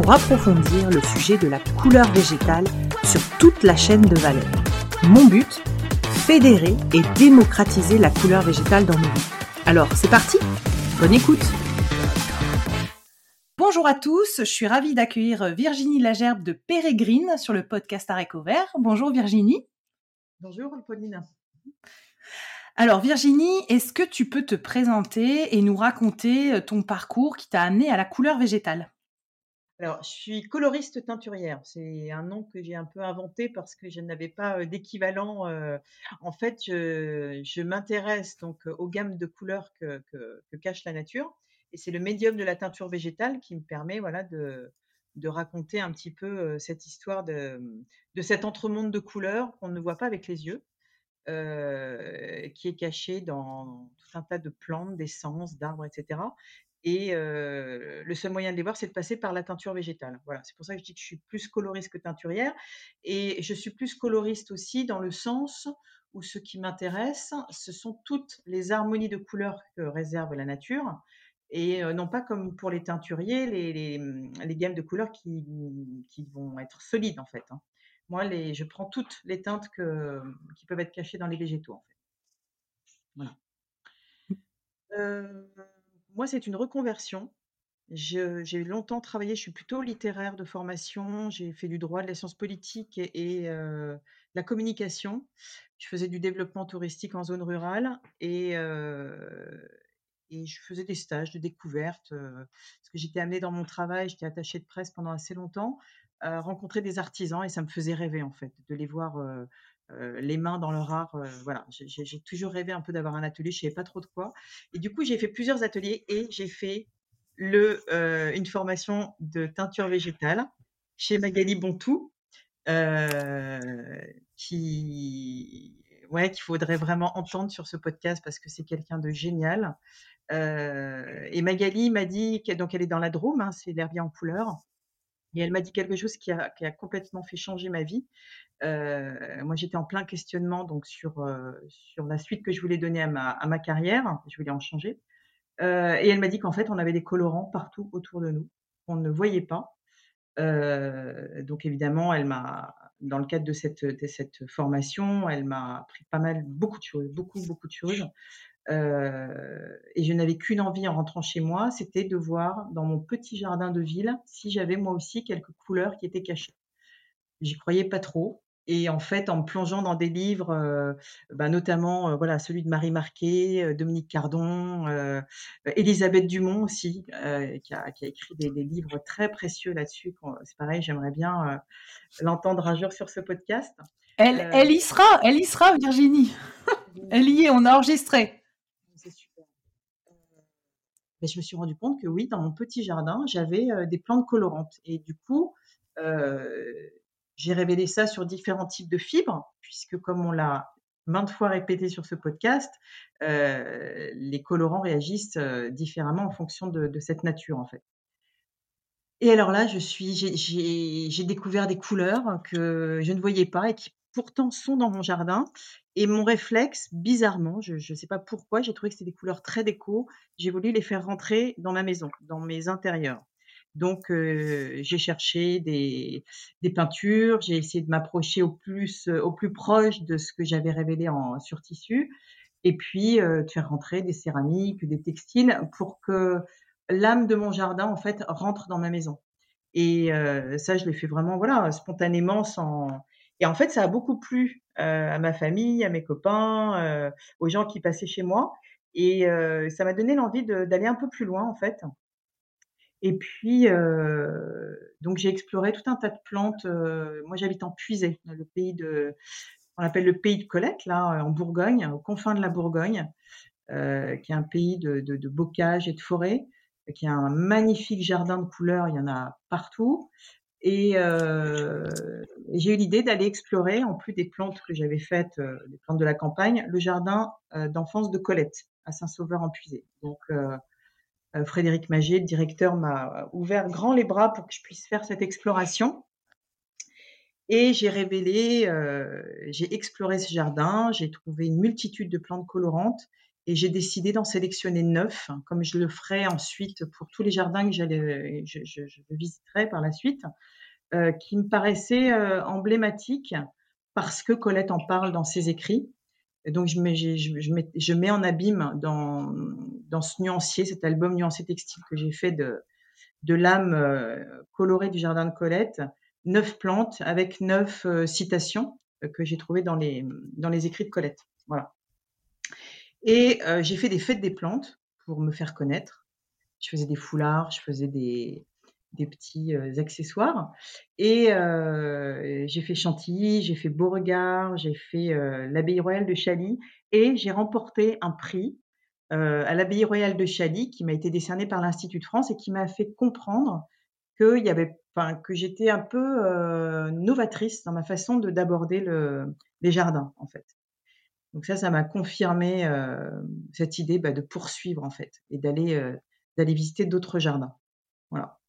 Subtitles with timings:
[0.00, 2.64] pour approfondir le sujet de la couleur végétale
[3.04, 4.50] sur toute la chaîne de valeur.
[5.02, 5.62] Mon but
[6.26, 9.30] Fédérer et démocratiser la couleur végétale dans nos vies.
[9.66, 10.38] Alors, c'est parti
[10.98, 11.44] Bonne écoute
[13.58, 18.40] Bonjour à tous, je suis ravie d'accueillir Virginie Lagerbe de Pérégrine sur le podcast Aréco
[18.40, 18.72] Vert.
[18.78, 19.66] Bonjour Virginie.
[20.40, 21.20] Bonjour Pauline.
[22.74, 27.60] Alors Virginie, est-ce que tu peux te présenter et nous raconter ton parcours qui t'a
[27.60, 28.90] amené à la couleur végétale?
[29.80, 31.58] Alors, je suis coloriste teinturière.
[31.64, 35.50] C'est un nom que j'ai un peu inventé parce que je n'avais pas d'équivalent.
[36.20, 40.02] En fait, je, m'intéresse donc aux gammes de couleurs que,
[40.60, 41.34] cache la nature.
[41.72, 44.70] Et c'est le médium de la teinture végétale qui me permet voilà, de,
[45.24, 47.58] raconter un petit peu cette histoire de,
[48.16, 50.62] de cet entremonde de couleurs qu'on ne voit pas avec les yeux,
[51.26, 56.20] qui est caché dans tout un tas de plantes, d'essences, d'arbres, etc.
[56.82, 60.18] Et le seul moyen de les voir, c'est de passer par la teinture végétale.
[60.24, 62.54] Voilà, c'est pour ça que je dis que je suis plus coloriste que teinturière.
[63.04, 65.68] Et je suis plus coloriste aussi dans le sens
[66.14, 71.00] où ce qui m'intéresse, ce sont toutes les harmonies de couleurs que réserve la nature.
[71.50, 75.44] Et non pas comme pour les teinturiers, les, les, mmh, gammes de couleurs qui,
[76.08, 77.44] qui, vont être solides en fait.
[77.50, 77.60] Hein.
[78.08, 80.20] Moi, les, je prends toutes les teintes que,
[80.56, 81.96] qui peuvent être cachées dans les végétaux en fait.
[83.16, 83.36] Voilà.
[84.98, 85.44] Euh,
[86.14, 87.32] moi, c'est une reconversion.
[87.90, 92.14] j'ai longtemps travaillé, je suis plutôt littéraire de formation, j'ai fait du droit, de la
[92.14, 93.96] science politique et, euh,
[94.34, 95.26] la communication.
[95.78, 99.66] Je faisais du développement touristique en zone rurale et, euh,
[100.30, 102.12] et je faisais des stages de découverte.
[102.12, 102.44] Euh,
[102.92, 105.78] que j'étais amenée dans mon travail, j'étais attachée de presse pendant assez longtemps,
[106.20, 109.46] à rencontrer des artisans et ça me faisait rêver en fait, de les voir euh,
[110.20, 111.14] les mains dans leur art.
[111.14, 114.00] Euh, voilà, j'ai toujours rêvé un peu d'avoir un atelier, je ne savais pas trop
[114.00, 114.32] de quoi.
[114.74, 116.88] Et du coup, j'ai fait plusieurs ateliers et j'ai fait
[117.36, 120.44] le, euh, une formation de teinture végétale
[120.96, 122.12] chez Magali Bontou,
[124.36, 129.76] qui, ouais, qu'il faudrait vraiment entendre sur ce podcast parce que c'est quelqu'un de génial.
[130.30, 134.62] et Magali m'a dit, donc elle est dans la Drôme, hein, c'est l'herbier en couleur.
[135.34, 138.06] Et elle m'a dit quelque chose qui a, complètement fait changer ma vie.
[138.62, 139.14] Euh,
[139.44, 143.02] moi, j'étais en plein questionnement donc sur, euh, sur la suite que je voulais donner
[143.02, 144.18] à ma, carrière.
[144.28, 145.00] Je voulais en changer.
[145.60, 148.48] Euh, et elle m'a dit qu'en fait, on avait des colorants partout autour de nous,
[148.86, 149.76] qu'on ne voyait pas.
[150.38, 156.04] Donc évidemment, elle m'a, dans le cadre de cette, de cette formation, elle m'a appris
[156.10, 158.06] pas mal, beaucoup de choses, beaucoup, beaucoup de choses.
[158.68, 163.00] Euh, et je n'avais qu'une envie en rentrant chez moi, c'était de voir dans mon
[163.00, 166.54] petit jardin de ville si j'avais moi aussi quelques couleurs qui étaient cachées.
[167.40, 168.42] J'y croyais pas trop.
[168.66, 170.92] Et en fait, en me plongeant dans des livres, euh,
[171.32, 174.86] bah, notamment euh, voilà celui de Marie Marquet, Dominique Cardon,
[175.74, 180.14] Elisabeth Dumont aussi, qui a, qui, a, écrit des, des, livres très précieux là-dessus.
[180.44, 181.60] C'est pareil, j'aimerais bien
[182.20, 183.74] l'entendre un jour sur ce podcast.
[184.18, 186.32] Elle, elle y sera, elle y sera, Virginie.
[187.10, 188.39] elle y est, on a enregistré
[191.20, 193.98] ben, je me suis rendu compte que oui, dans mon petit jardin, j'avais euh, des
[193.98, 194.80] plantes colorantes.
[194.84, 195.54] Et du coup,
[195.98, 196.88] euh,
[197.36, 200.72] j'ai révélé ça sur différents types de fibres, puisque comme on l'a
[201.06, 202.72] maintes fois répété sur ce podcast,
[203.20, 205.38] les colorants réagissent
[205.70, 207.82] différemment en fonction de, cette nature, en fait.
[209.20, 213.74] Et alors là, je suis, j'ai découvert des couleurs que je ne voyais pas et
[213.74, 215.44] qui pourtant sont dans mon jardin.
[215.96, 219.42] Et mon réflexe, bizarrement, je ne sais pas pourquoi, j'ai trouvé que c'était des couleurs
[219.42, 220.08] très déco.
[220.38, 223.22] J'ai voulu les faire rentrer dans ma maison, dans mes intérieurs.
[223.74, 226.24] Donc, euh, j'ai cherché des,
[226.74, 230.72] peintures, j'ai essayé de m'approcher au plus, euh, au plus proche de ce que j'avais
[230.72, 232.10] révélé en, sur tissu,
[232.64, 236.38] et puis euh, de faire rentrer des céramiques, des textiles, pour que
[236.88, 239.18] l'âme de mon jardin, en fait, rentre dans ma maison.
[239.72, 240.10] Et
[240.58, 242.88] ça, je l'ai fait vraiment, voilà, spontanément, sans,
[243.40, 247.66] Et en fait, ça a beaucoup plu à ma famille, à mes copains, aux gens
[247.66, 248.52] qui passaient chez moi.
[248.94, 249.26] Et
[249.70, 251.82] ça m'a donné l'envie d'aller un peu plus loin, en fait.
[253.02, 253.66] Et puis,
[255.00, 256.66] donc j'ai exploré tout un tas de plantes.
[257.26, 259.16] moi, j'habite en Puisay, le pays de,
[259.78, 263.10] on appelle le pays de Colette, là, en Bourgogne, aux confins de la Bourgogne,
[263.68, 266.46] qui est un pays de, de, de bocage et de forêt,
[266.94, 268.88] qui a un magnifique jardin de couleurs.
[268.88, 270.10] Il y en a partout.
[270.62, 270.94] Et
[272.52, 276.04] j'ai eu l'idée d'aller explorer, en plus des plantes que j'avais faites, les plantes de
[276.04, 277.32] la campagne, le jardin
[277.68, 279.84] d'enfance de Colette à Saint-Sauveur-en-Puisé.
[280.02, 280.18] Donc
[281.46, 285.22] Frédéric Magé, le directeur, m'a ouvert grand les bras pour que je puisse faire cette
[285.22, 286.04] exploration.
[287.48, 288.70] Et j'ai révélé,
[289.48, 293.08] j'ai exploré ce jardin, j'ai trouvé une multitude de plantes colorantes
[293.50, 297.64] et j'ai décidé d'en sélectionner neuf, comme je le ferai ensuite pour tous les jardins
[297.66, 300.22] que j'allais, je, je, je, visiterai par la suite,
[300.94, 303.34] euh, qui me paraissaient euh, emblématiques
[303.94, 305.92] parce que Colette en parle dans ses écrits.
[306.46, 309.34] Donc je mets, en abîme dans,
[309.88, 312.62] dans ce nuancier, cet album nuancé textile que j'ai fait de,
[313.24, 315.82] de l'âme euh, colorée du jardin de Colette,
[316.24, 320.06] neuf plantes avec neuf euh, citations euh, que j'ai trouvées dans les,
[320.36, 321.18] dans les écrits de Colette.
[321.48, 321.74] Voilà.
[323.02, 326.06] Et j'ai fait des fêtes des plantes pour me faire connaître.
[326.60, 328.46] Je faisais des foulards, je faisais des,
[328.96, 330.52] petits accessoires.
[330.98, 331.28] Et
[332.46, 335.14] j'ai fait Chantilly, j'ai fait Beauregard, j'ai fait
[335.48, 336.58] l'abbaye royale de Chaly
[336.92, 338.58] et j'ai remporté un prix
[339.10, 342.50] à l'abbaye royale de Chaly qui m'a été décerné par l'Institut de France et qui
[342.50, 343.66] m'a fait comprendre
[344.16, 344.38] que
[345.22, 350.44] que j'étais un peu novatrice dans ma façon de d'aborder le, les jardins en fait.
[351.34, 353.10] Donc ça, ça m'a confirmé euh,
[353.52, 355.96] cette idée bah, de poursuivre en fait et d'aller euh,
[356.36, 357.54] d'aller visiter d'autres jardins.
[358.10, 358.40] Voilà.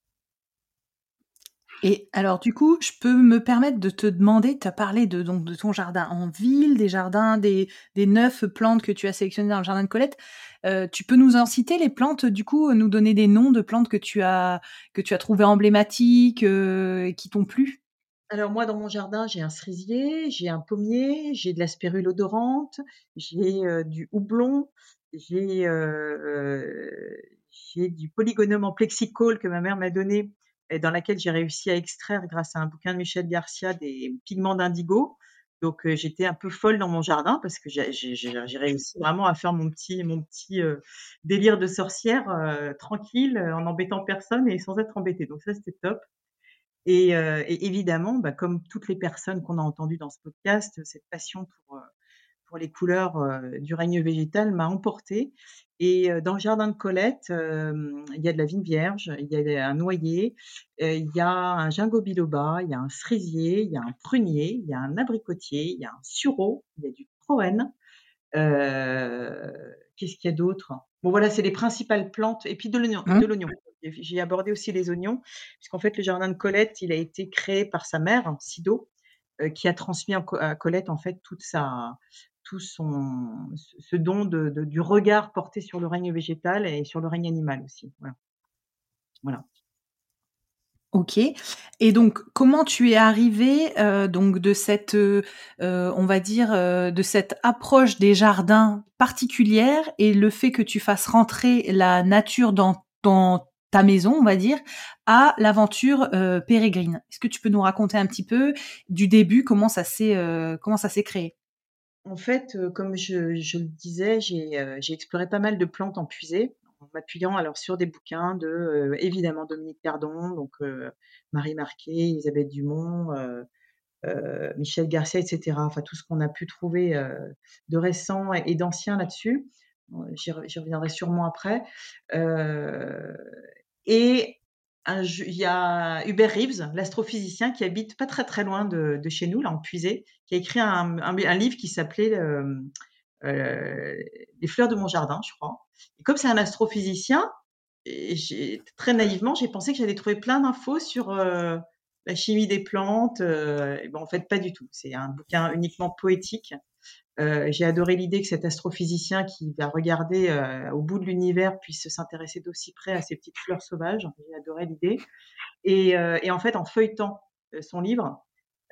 [1.83, 5.23] Et alors du coup, je peux me permettre de te demander, tu as parlé de,
[5.23, 9.13] donc, de ton jardin en ville, des jardins, des, des neuf plantes que tu as
[9.13, 10.17] sélectionnées dans le jardin de Colette.
[10.65, 13.61] Euh, tu peux nous en citer les plantes, du coup, nous donner des noms de
[13.61, 14.61] plantes que tu as,
[14.93, 17.80] que tu as trouvées emblématiques, euh, qui t'ont plu?
[18.31, 22.07] Alors moi, dans mon jardin, j'ai un cerisier, j'ai un pommier, j'ai de la spérule
[22.07, 22.79] odorante,
[23.15, 24.69] j'ai euh, du houblon,
[25.13, 26.89] j'ai euh,
[27.51, 30.31] j'ai du polygonum en plexicole que ma mère m'a donné
[30.69, 34.15] et dans laquelle j'ai réussi à extraire, grâce à un bouquin de Michel Garcia, des
[34.25, 35.17] pigments d'indigo.
[35.61, 39.35] Donc euh, j'étais un peu folle dans mon jardin parce que j'ai réussi vraiment à
[39.35, 40.77] faire mon petit mon petit euh,
[41.23, 45.27] délire de sorcière euh, tranquille, en embêtant personne et sans être embêtée.
[45.27, 45.99] Donc ça c'était top.
[46.85, 50.81] Et, euh, et évidemment, bah, comme toutes les personnes qu'on a entendues dans ce podcast,
[50.83, 51.81] cette passion pour, euh,
[52.47, 55.31] pour les couleurs euh, du règne végétal m'a emportée.
[55.79, 59.57] Et dans le jardin de Colette, il y a de la vigne vierge, il y
[59.57, 60.35] a un noyer,
[60.77, 63.95] il y a un ginkgo biloba, il y a un cerisier, il y a un
[64.03, 67.07] prunier, il y a un abricotier, il y a un sureau, il y a du
[67.21, 67.73] troène.
[68.31, 70.73] Qu'est-ce qu'il y a d'autre?
[71.01, 72.45] Bon voilà, c'est les principales plantes.
[72.45, 73.01] Et puis de l'oignon.
[73.07, 73.47] De l'oignon.
[73.83, 75.21] J'ai abordé aussi les oignons,
[75.59, 78.89] puisqu'en fait, le jardin de Colette, il a été créé par sa mère, Sido,
[79.41, 81.97] euh, qui a transmis à Colette, en fait, toute sa,
[82.43, 87.07] tout son, ce don de, du regard porté sur le règne végétal et sur le
[87.07, 87.91] règne animal aussi.
[87.99, 88.15] Voilà.
[89.23, 89.43] voilà.
[90.91, 91.17] Ok.
[91.79, 95.23] Et donc, comment tu es arrivé euh, donc de cette, euh,
[95.59, 101.07] on va dire, de cette approche des jardins particulière et le fait que tu fasses
[101.07, 104.59] rentrer la nature dans, dans ta maison, on va dire,
[105.05, 107.01] à l'aventure euh, pérégrine.
[107.09, 108.53] Est-ce que tu peux nous raconter un petit peu
[108.89, 111.35] du début comment ça s'est euh, comment ça s'est créé?
[112.03, 113.15] En fait, euh, comme je,
[113.57, 117.77] le disais, j'ai euh, exploré pas mal de plantes en puisée en m'appuyant alors sur
[117.77, 120.53] des bouquins de évidemment Dominique Perdon, donc
[121.31, 123.09] Marie Marquet, Elisabeth Dumont.
[124.57, 125.57] Michel Garcia, etc.
[125.57, 126.99] Enfin, tout ce qu'on a pu trouver
[127.69, 129.45] de récent et d'ancien là-dessus.
[130.13, 131.63] J'y reviendrai sûrement après.
[132.13, 133.13] Euh,
[133.85, 134.37] et
[134.87, 139.41] il y a Hubert Reeves, l'astrophysicien qui habite pas très très loin de, chez nous,
[139.41, 142.43] là en Puisée, qui a écrit un, livre qui s'appelait euh,
[143.23, 143.95] euh,
[144.41, 145.67] Les fleurs de mon jardin, je crois.
[146.03, 147.31] Comme c'est un astrophysicien,
[148.77, 153.21] très naïvement, j'ai pensé que j'allais trouver plein d'infos sur la chimie des plantes.
[153.21, 154.67] En fait, pas du tout.
[154.71, 156.53] C'est un bouquin uniquement poétique
[157.19, 161.59] euh, j'ai adoré l'idée que cet astrophysicien qui va regarder euh, au bout de l'univers
[161.59, 164.07] puisse s'intéresser d'aussi près à ces petites fleurs sauvages.
[164.17, 164.97] J'ai adoré l'idée.
[165.63, 167.21] Et, euh, en fait, en feuilletant
[167.61, 168.23] son livre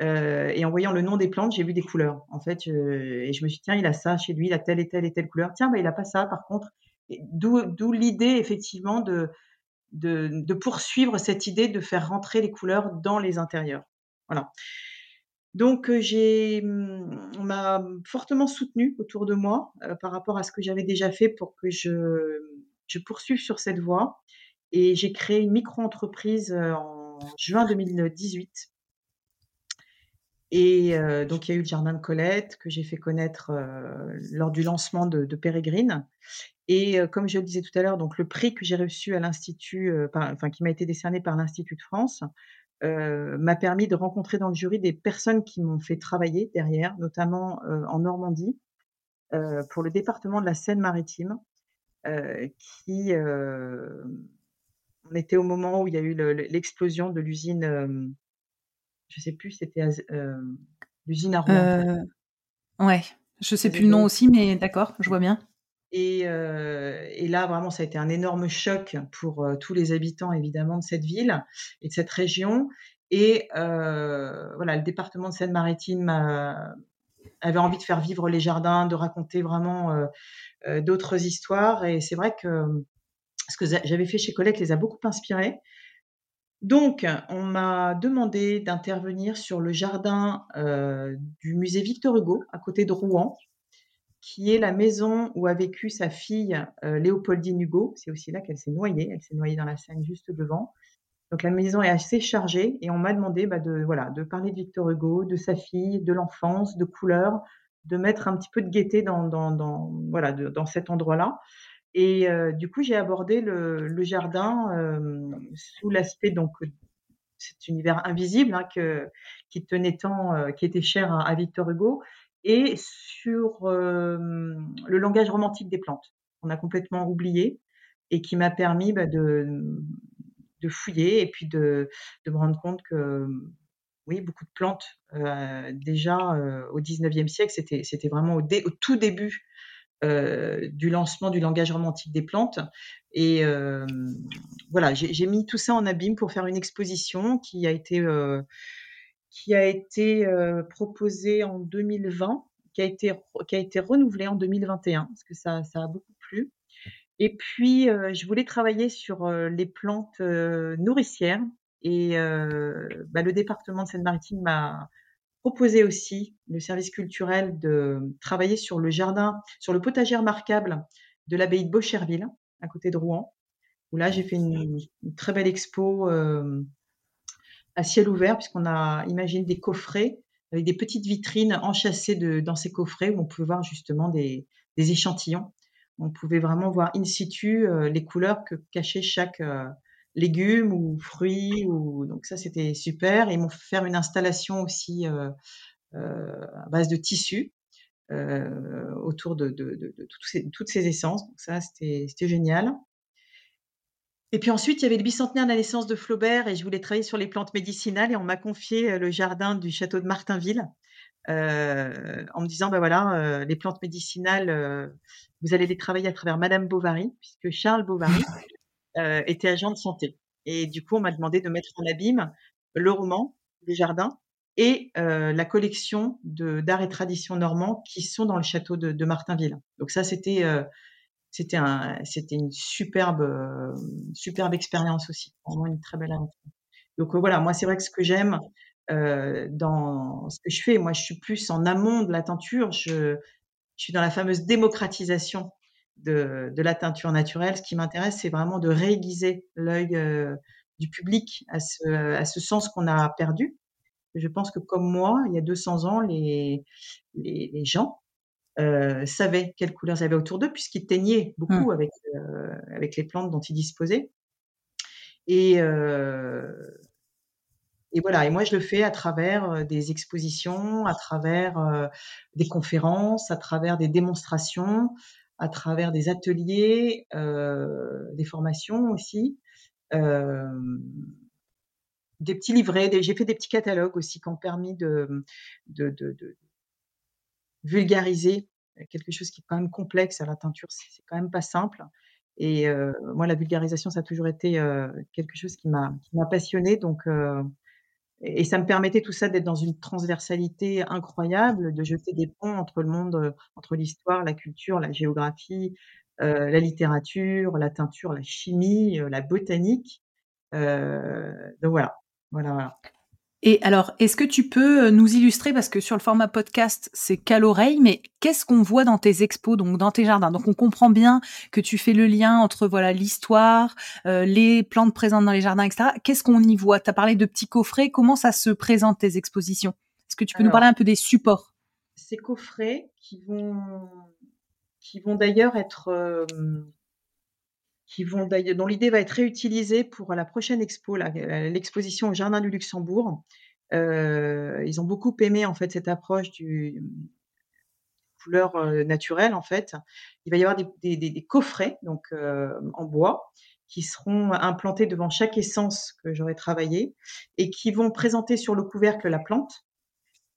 [0.01, 2.25] et en voyant le nom des plantes, j'ai vu des couleurs.
[2.29, 4.59] En fait, et je me suis dit, tiens, il a ça chez lui, il a
[4.59, 5.51] telle et telle et telle couleur.
[5.53, 6.69] Tiens, bah, il a pas ça, par contre.
[7.09, 9.29] D'où l'idée, effectivement, de,
[9.91, 13.83] de poursuivre cette idée de faire rentrer les couleurs dans les intérieurs.
[14.29, 14.49] Voilà.
[15.55, 20.61] Donc j'ai, mmh, on m'a fortement soutenue autour de moi, par rapport à ce que
[20.61, 22.41] j'avais déjà fait pour que je
[22.87, 24.21] je poursuive sur cette voie.
[24.71, 28.71] Et j'ai créé une micro-entreprise, en juin 2018
[30.51, 33.51] et donc il y a eu le jardin de Colette que j'ai fait connaître,
[34.31, 36.07] lors du lancement de de Pérégrine
[36.67, 39.19] et comme je le disais tout à l'heure, donc le prix que j'ai reçu à
[39.19, 42.23] l'institut, enfin qui m'a été décerné par l'Institut de France,
[42.81, 47.61] m'a permis de rencontrer dans le jury des personnes qui m'ont fait travailler derrière, notamment,
[47.63, 48.57] en Normandie,
[49.69, 51.37] pour le département de la Seine-Maritime,
[52.57, 53.13] qui,
[55.11, 58.15] on était au moment où il y a eu l'explosion de l'usine,
[59.09, 59.89] je sais plus, c'était
[61.05, 62.05] l'usine à Rouen.
[62.79, 63.01] ouais,
[63.41, 65.39] je sais plus le nom aussi, mais d'accord, je vois bien.
[65.91, 70.77] Et, et, là, vraiment, ça a été un énorme choc pour tous les habitants, évidemment,
[70.77, 71.43] de cette ville
[71.81, 72.69] et de cette région.
[73.11, 76.09] Et voilà, le département de Seine-Maritime
[77.41, 80.07] avait envie de faire vivre les jardins, de raconter vraiment
[80.81, 81.85] d'autres histoires.
[81.85, 82.65] Et c'est vrai que
[83.49, 85.59] ce que j'avais fait chez Collecte les a beaucoup inspirés.
[86.61, 90.45] Donc, on m'a demandé d'intervenir sur le jardin
[91.41, 93.37] du musée Victor Hugo, à côté de Rouen,
[94.33, 97.93] qui est la maison où a vécu sa fille Léopoldine Hugo.
[97.95, 99.09] C'est aussi là qu'elle s'est noyée.
[99.11, 100.73] Elle s'est noyée dans la Seine juste devant.
[101.31, 104.51] Donc la maison est assez chargée et on m'a demandé bah, de voilà de parler
[104.51, 107.41] de Victor Hugo, de sa fille, de l'enfance, de couleurs,
[107.85, 111.39] de mettre un petit peu de gaieté dans, dans, voilà dans cet endroit-là.
[111.95, 114.71] Et du coup j'ai abordé le, jardin
[115.55, 116.51] sous l'aspect donc
[117.37, 119.07] cet univers invisible hein, que,
[119.49, 122.01] qui tenait tant, qui était cher à, Victor Hugo,
[122.43, 126.13] et sur le langage romantique des plantes.
[126.41, 127.59] On a complètement oublié
[128.11, 129.47] et qui m'a permis bah, de
[130.61, 131.89] de fouiller et puis de,
[132.25, 133.27] de me rendre compte que
[134.07, 134.85] oui, beaucoup de plantes
[135.73, 136.17] déjà
[136.73, 139.45] au 19e siècle, c'était, vraiment au, tout début
[140.01, 142.59] du lancement du langage romantique des plantes.
[143.11, 143.43] Et
[144.71, 148.03] voilà, j'ai, j'ai mis tout ça en abîme pour faire une exposition qui a été,
[149.29, 150.27] qui a été
[150.69, 152.43] proposée en 2020,
[152.73, 153.13] qui a été,
[153.47, 156.51] qui a été renouvelée en 2021, parce que ça, ça a beaucoup plu.
[157.19, 161.41] Et puis, je voulais travailler sur les plantes nourricières.
[161.81, 162.15] Et
[163.09, 164.89] bah, le département de Seine-Maritime m'a
[165.41, 170.85] proposé aussi, le service culturel, de travailler sur le jardin, sur le potager remarquable
[171.27, 172.27] de l'abbaye de Beaucherville,
[172.61, 173.33] à côté de Rouen,
[173.91, 174.79] où là, j'ai fait une,
[175.15, 176.09] très belle expo
[177.75, 180.19] à ciel ouvert, puisqu'on a imaginé des coffrets
[180.51, 184.47] avec des petites vitrines enchâssées dans ces coffrets où on pouvait voir justement des,
[184.77, 185.51] échantillons
[185.99, 189.65] on pouvait vraiment voir in situ euh, les couleurs que cachait chaque euh,
[190.15, 191.65] légume ou fruit.
[191.67, 192.05] Ou...
[192.05, 193.29] Donc ça, c'était super.
[193.29, 195.29] ils m'ont fait faire une installation aussi euh,
[195.93, 197.51] à base de tissu
[199.03, 199.49] autour de,
[200.51, 201.27] toutes, ces, essences.
[201.27, 202.73] Donc ça, c'était génial.
[204.31, 206.63] Et puis ensuite, il y avait le bicentenaire de la naissance de Flaubert et je
[206.63, 210.05] voulais travailler sur les plantes médicinales et on m'a confié le jardin du château de
[210.05, 210.67] Martinville
[211.29, 214.87] euh, en me disant, bah voilà, euh, les plantes médicinales, euh,
[215.41, 218.23] vous allez les travailler à travers Madame Bovary, puisque Charles Bovary
[219.27, 220.17] était agent de santé.
[220.45, 222.33] Et du coup, on m'a demandé de mettre en abîme
[222.73, 223.35] le roman,
[223.67, 224.17] les jardins,
[224.57, 229.57] et la collection de d'art et tradition normand qui sont dans le château de, Martinville.
[229.77, 230.43] Donc ça, c'était
[231.31, 233.23] c'était un c'était une superbe
[234.13, 236.51] superbe expérience aussi, vraiment une très belle aventure.
[236.97, 238.39] Donc voilà, moi c'est vrai que ce que j'aime,
[238.91, 240.77] euh, dans ce que je fais.
[240.79, 242.71] Moi, je suis plus en amont de la teinture.
[242.71, 243.17] Je,
[243.77, 245.51] suis dans la fameuse démocratisation
[245.97, 247.55] de, la teinture naturelle.
[247.55, 250.35] Ce qui m'intéresse, c'est vraiment de réaiguiser l'œil euh,
[250.79, 253.57] du public à ce, sens qu'on a perdu.
[254.15, 256.63] Je pense que comme moi, il y a 200 ans, les,
[257.13, 257.99] les, gens
[258.59, 261.71] euh, savaient quelles couleurs ils avaient autour d'eux, puisqu'ils teignaient beaucoup mmh.
[261.71, 261.89] avec,
[262.75, 264.11] avec les plantes dont ils disposaient.
[265.27, 265.59] Et,
[267.91, 271.89] et voilà, et moi je le fais à travers des expositions, à travers
[272.35, 274.89] des conférences, à travers des démonstrations,
[275.37, 279.37] à travers des ateliers, des formations aussi,
[282.19, 282.89] des petits livrets.
[283.01, 285.23] J'ai fait des petits catalogues aussi qui ont permis de,
[285.67, 286.37] de, de, de
[287.63, 288.47] vulgariser
[288.89, 291.83] quelque chose qui est quand même complexe à la teinture, c'est quand même pas simple.
[292.37, 292.67] Et
[293.15, 294.53] moi, la vulgarisation, ça a toujours été
[295.11, 295.91] quelque chose qui m'a
[296.29, 296.77] passionné.
[296.77, 297.05] Donc,
[298.21, 302.57] et ça me permettait tout ça d'être dans une transversalité incroyable, de jeter des ponts
[302.57, 305.75] entre le monde, euh, entre l'histoire, la culture, la géographie,
[306.21, 310.03] euh, la littérature, la teinture, la chimie, euh, la botanique.
[310.51, 311.95] donc voilà,
[312.31, 312.79] voilà, voilà.
[313.41, 316.89] Et alors, est-ce que tu peux euh, nous illustrer, parce que sur le format podcast,
[316.93, 320.29] c'est qu'à l'oreille, mais qu'est-ce qu'on voit dans tes expos, donc dans tes jardins?
[320.29, 324.93] Donc on comprend bien que tu fais le lien entre voilà l'histoire, euh, les plantes
[324.93, 325.91] présentes dans les jardins, etc.
[326.03, 326.81] Qu'est-ce qu'on y voit?
[326.81, 329.73] Tu as parlé de petits coffrets, comment ça se présente tes expositions?
[330.09, 331.53] Est-ce que tu peux nous parler un peu des supports?
[331.95, 333.61] Ces coffrets qui vont,
[334.81, 335.87] qui vont d'ailleurs être...
[335.87, 336.25] Euh,
[337.89, 342.49] qui vont dont l'idée va être réutilisée pour la prochaine expo, l'exposition au Jardin du
[342.49, 343.23] Luxembourg.
[343.73, 346.83] Euh, ils ont beaucoup aimé en fait cette approche du
[348.23, 349.75] couleur euh, naturelle en fait.
[350.25, 353.31] Il va y avoir des, coffrets donc euh, en bois
[353.67, 356.95] qui seront implantés devant chaque essence que j'aurai travaillé
[357.37, 359.65] et qui vont présenter sur le couvercle la plante,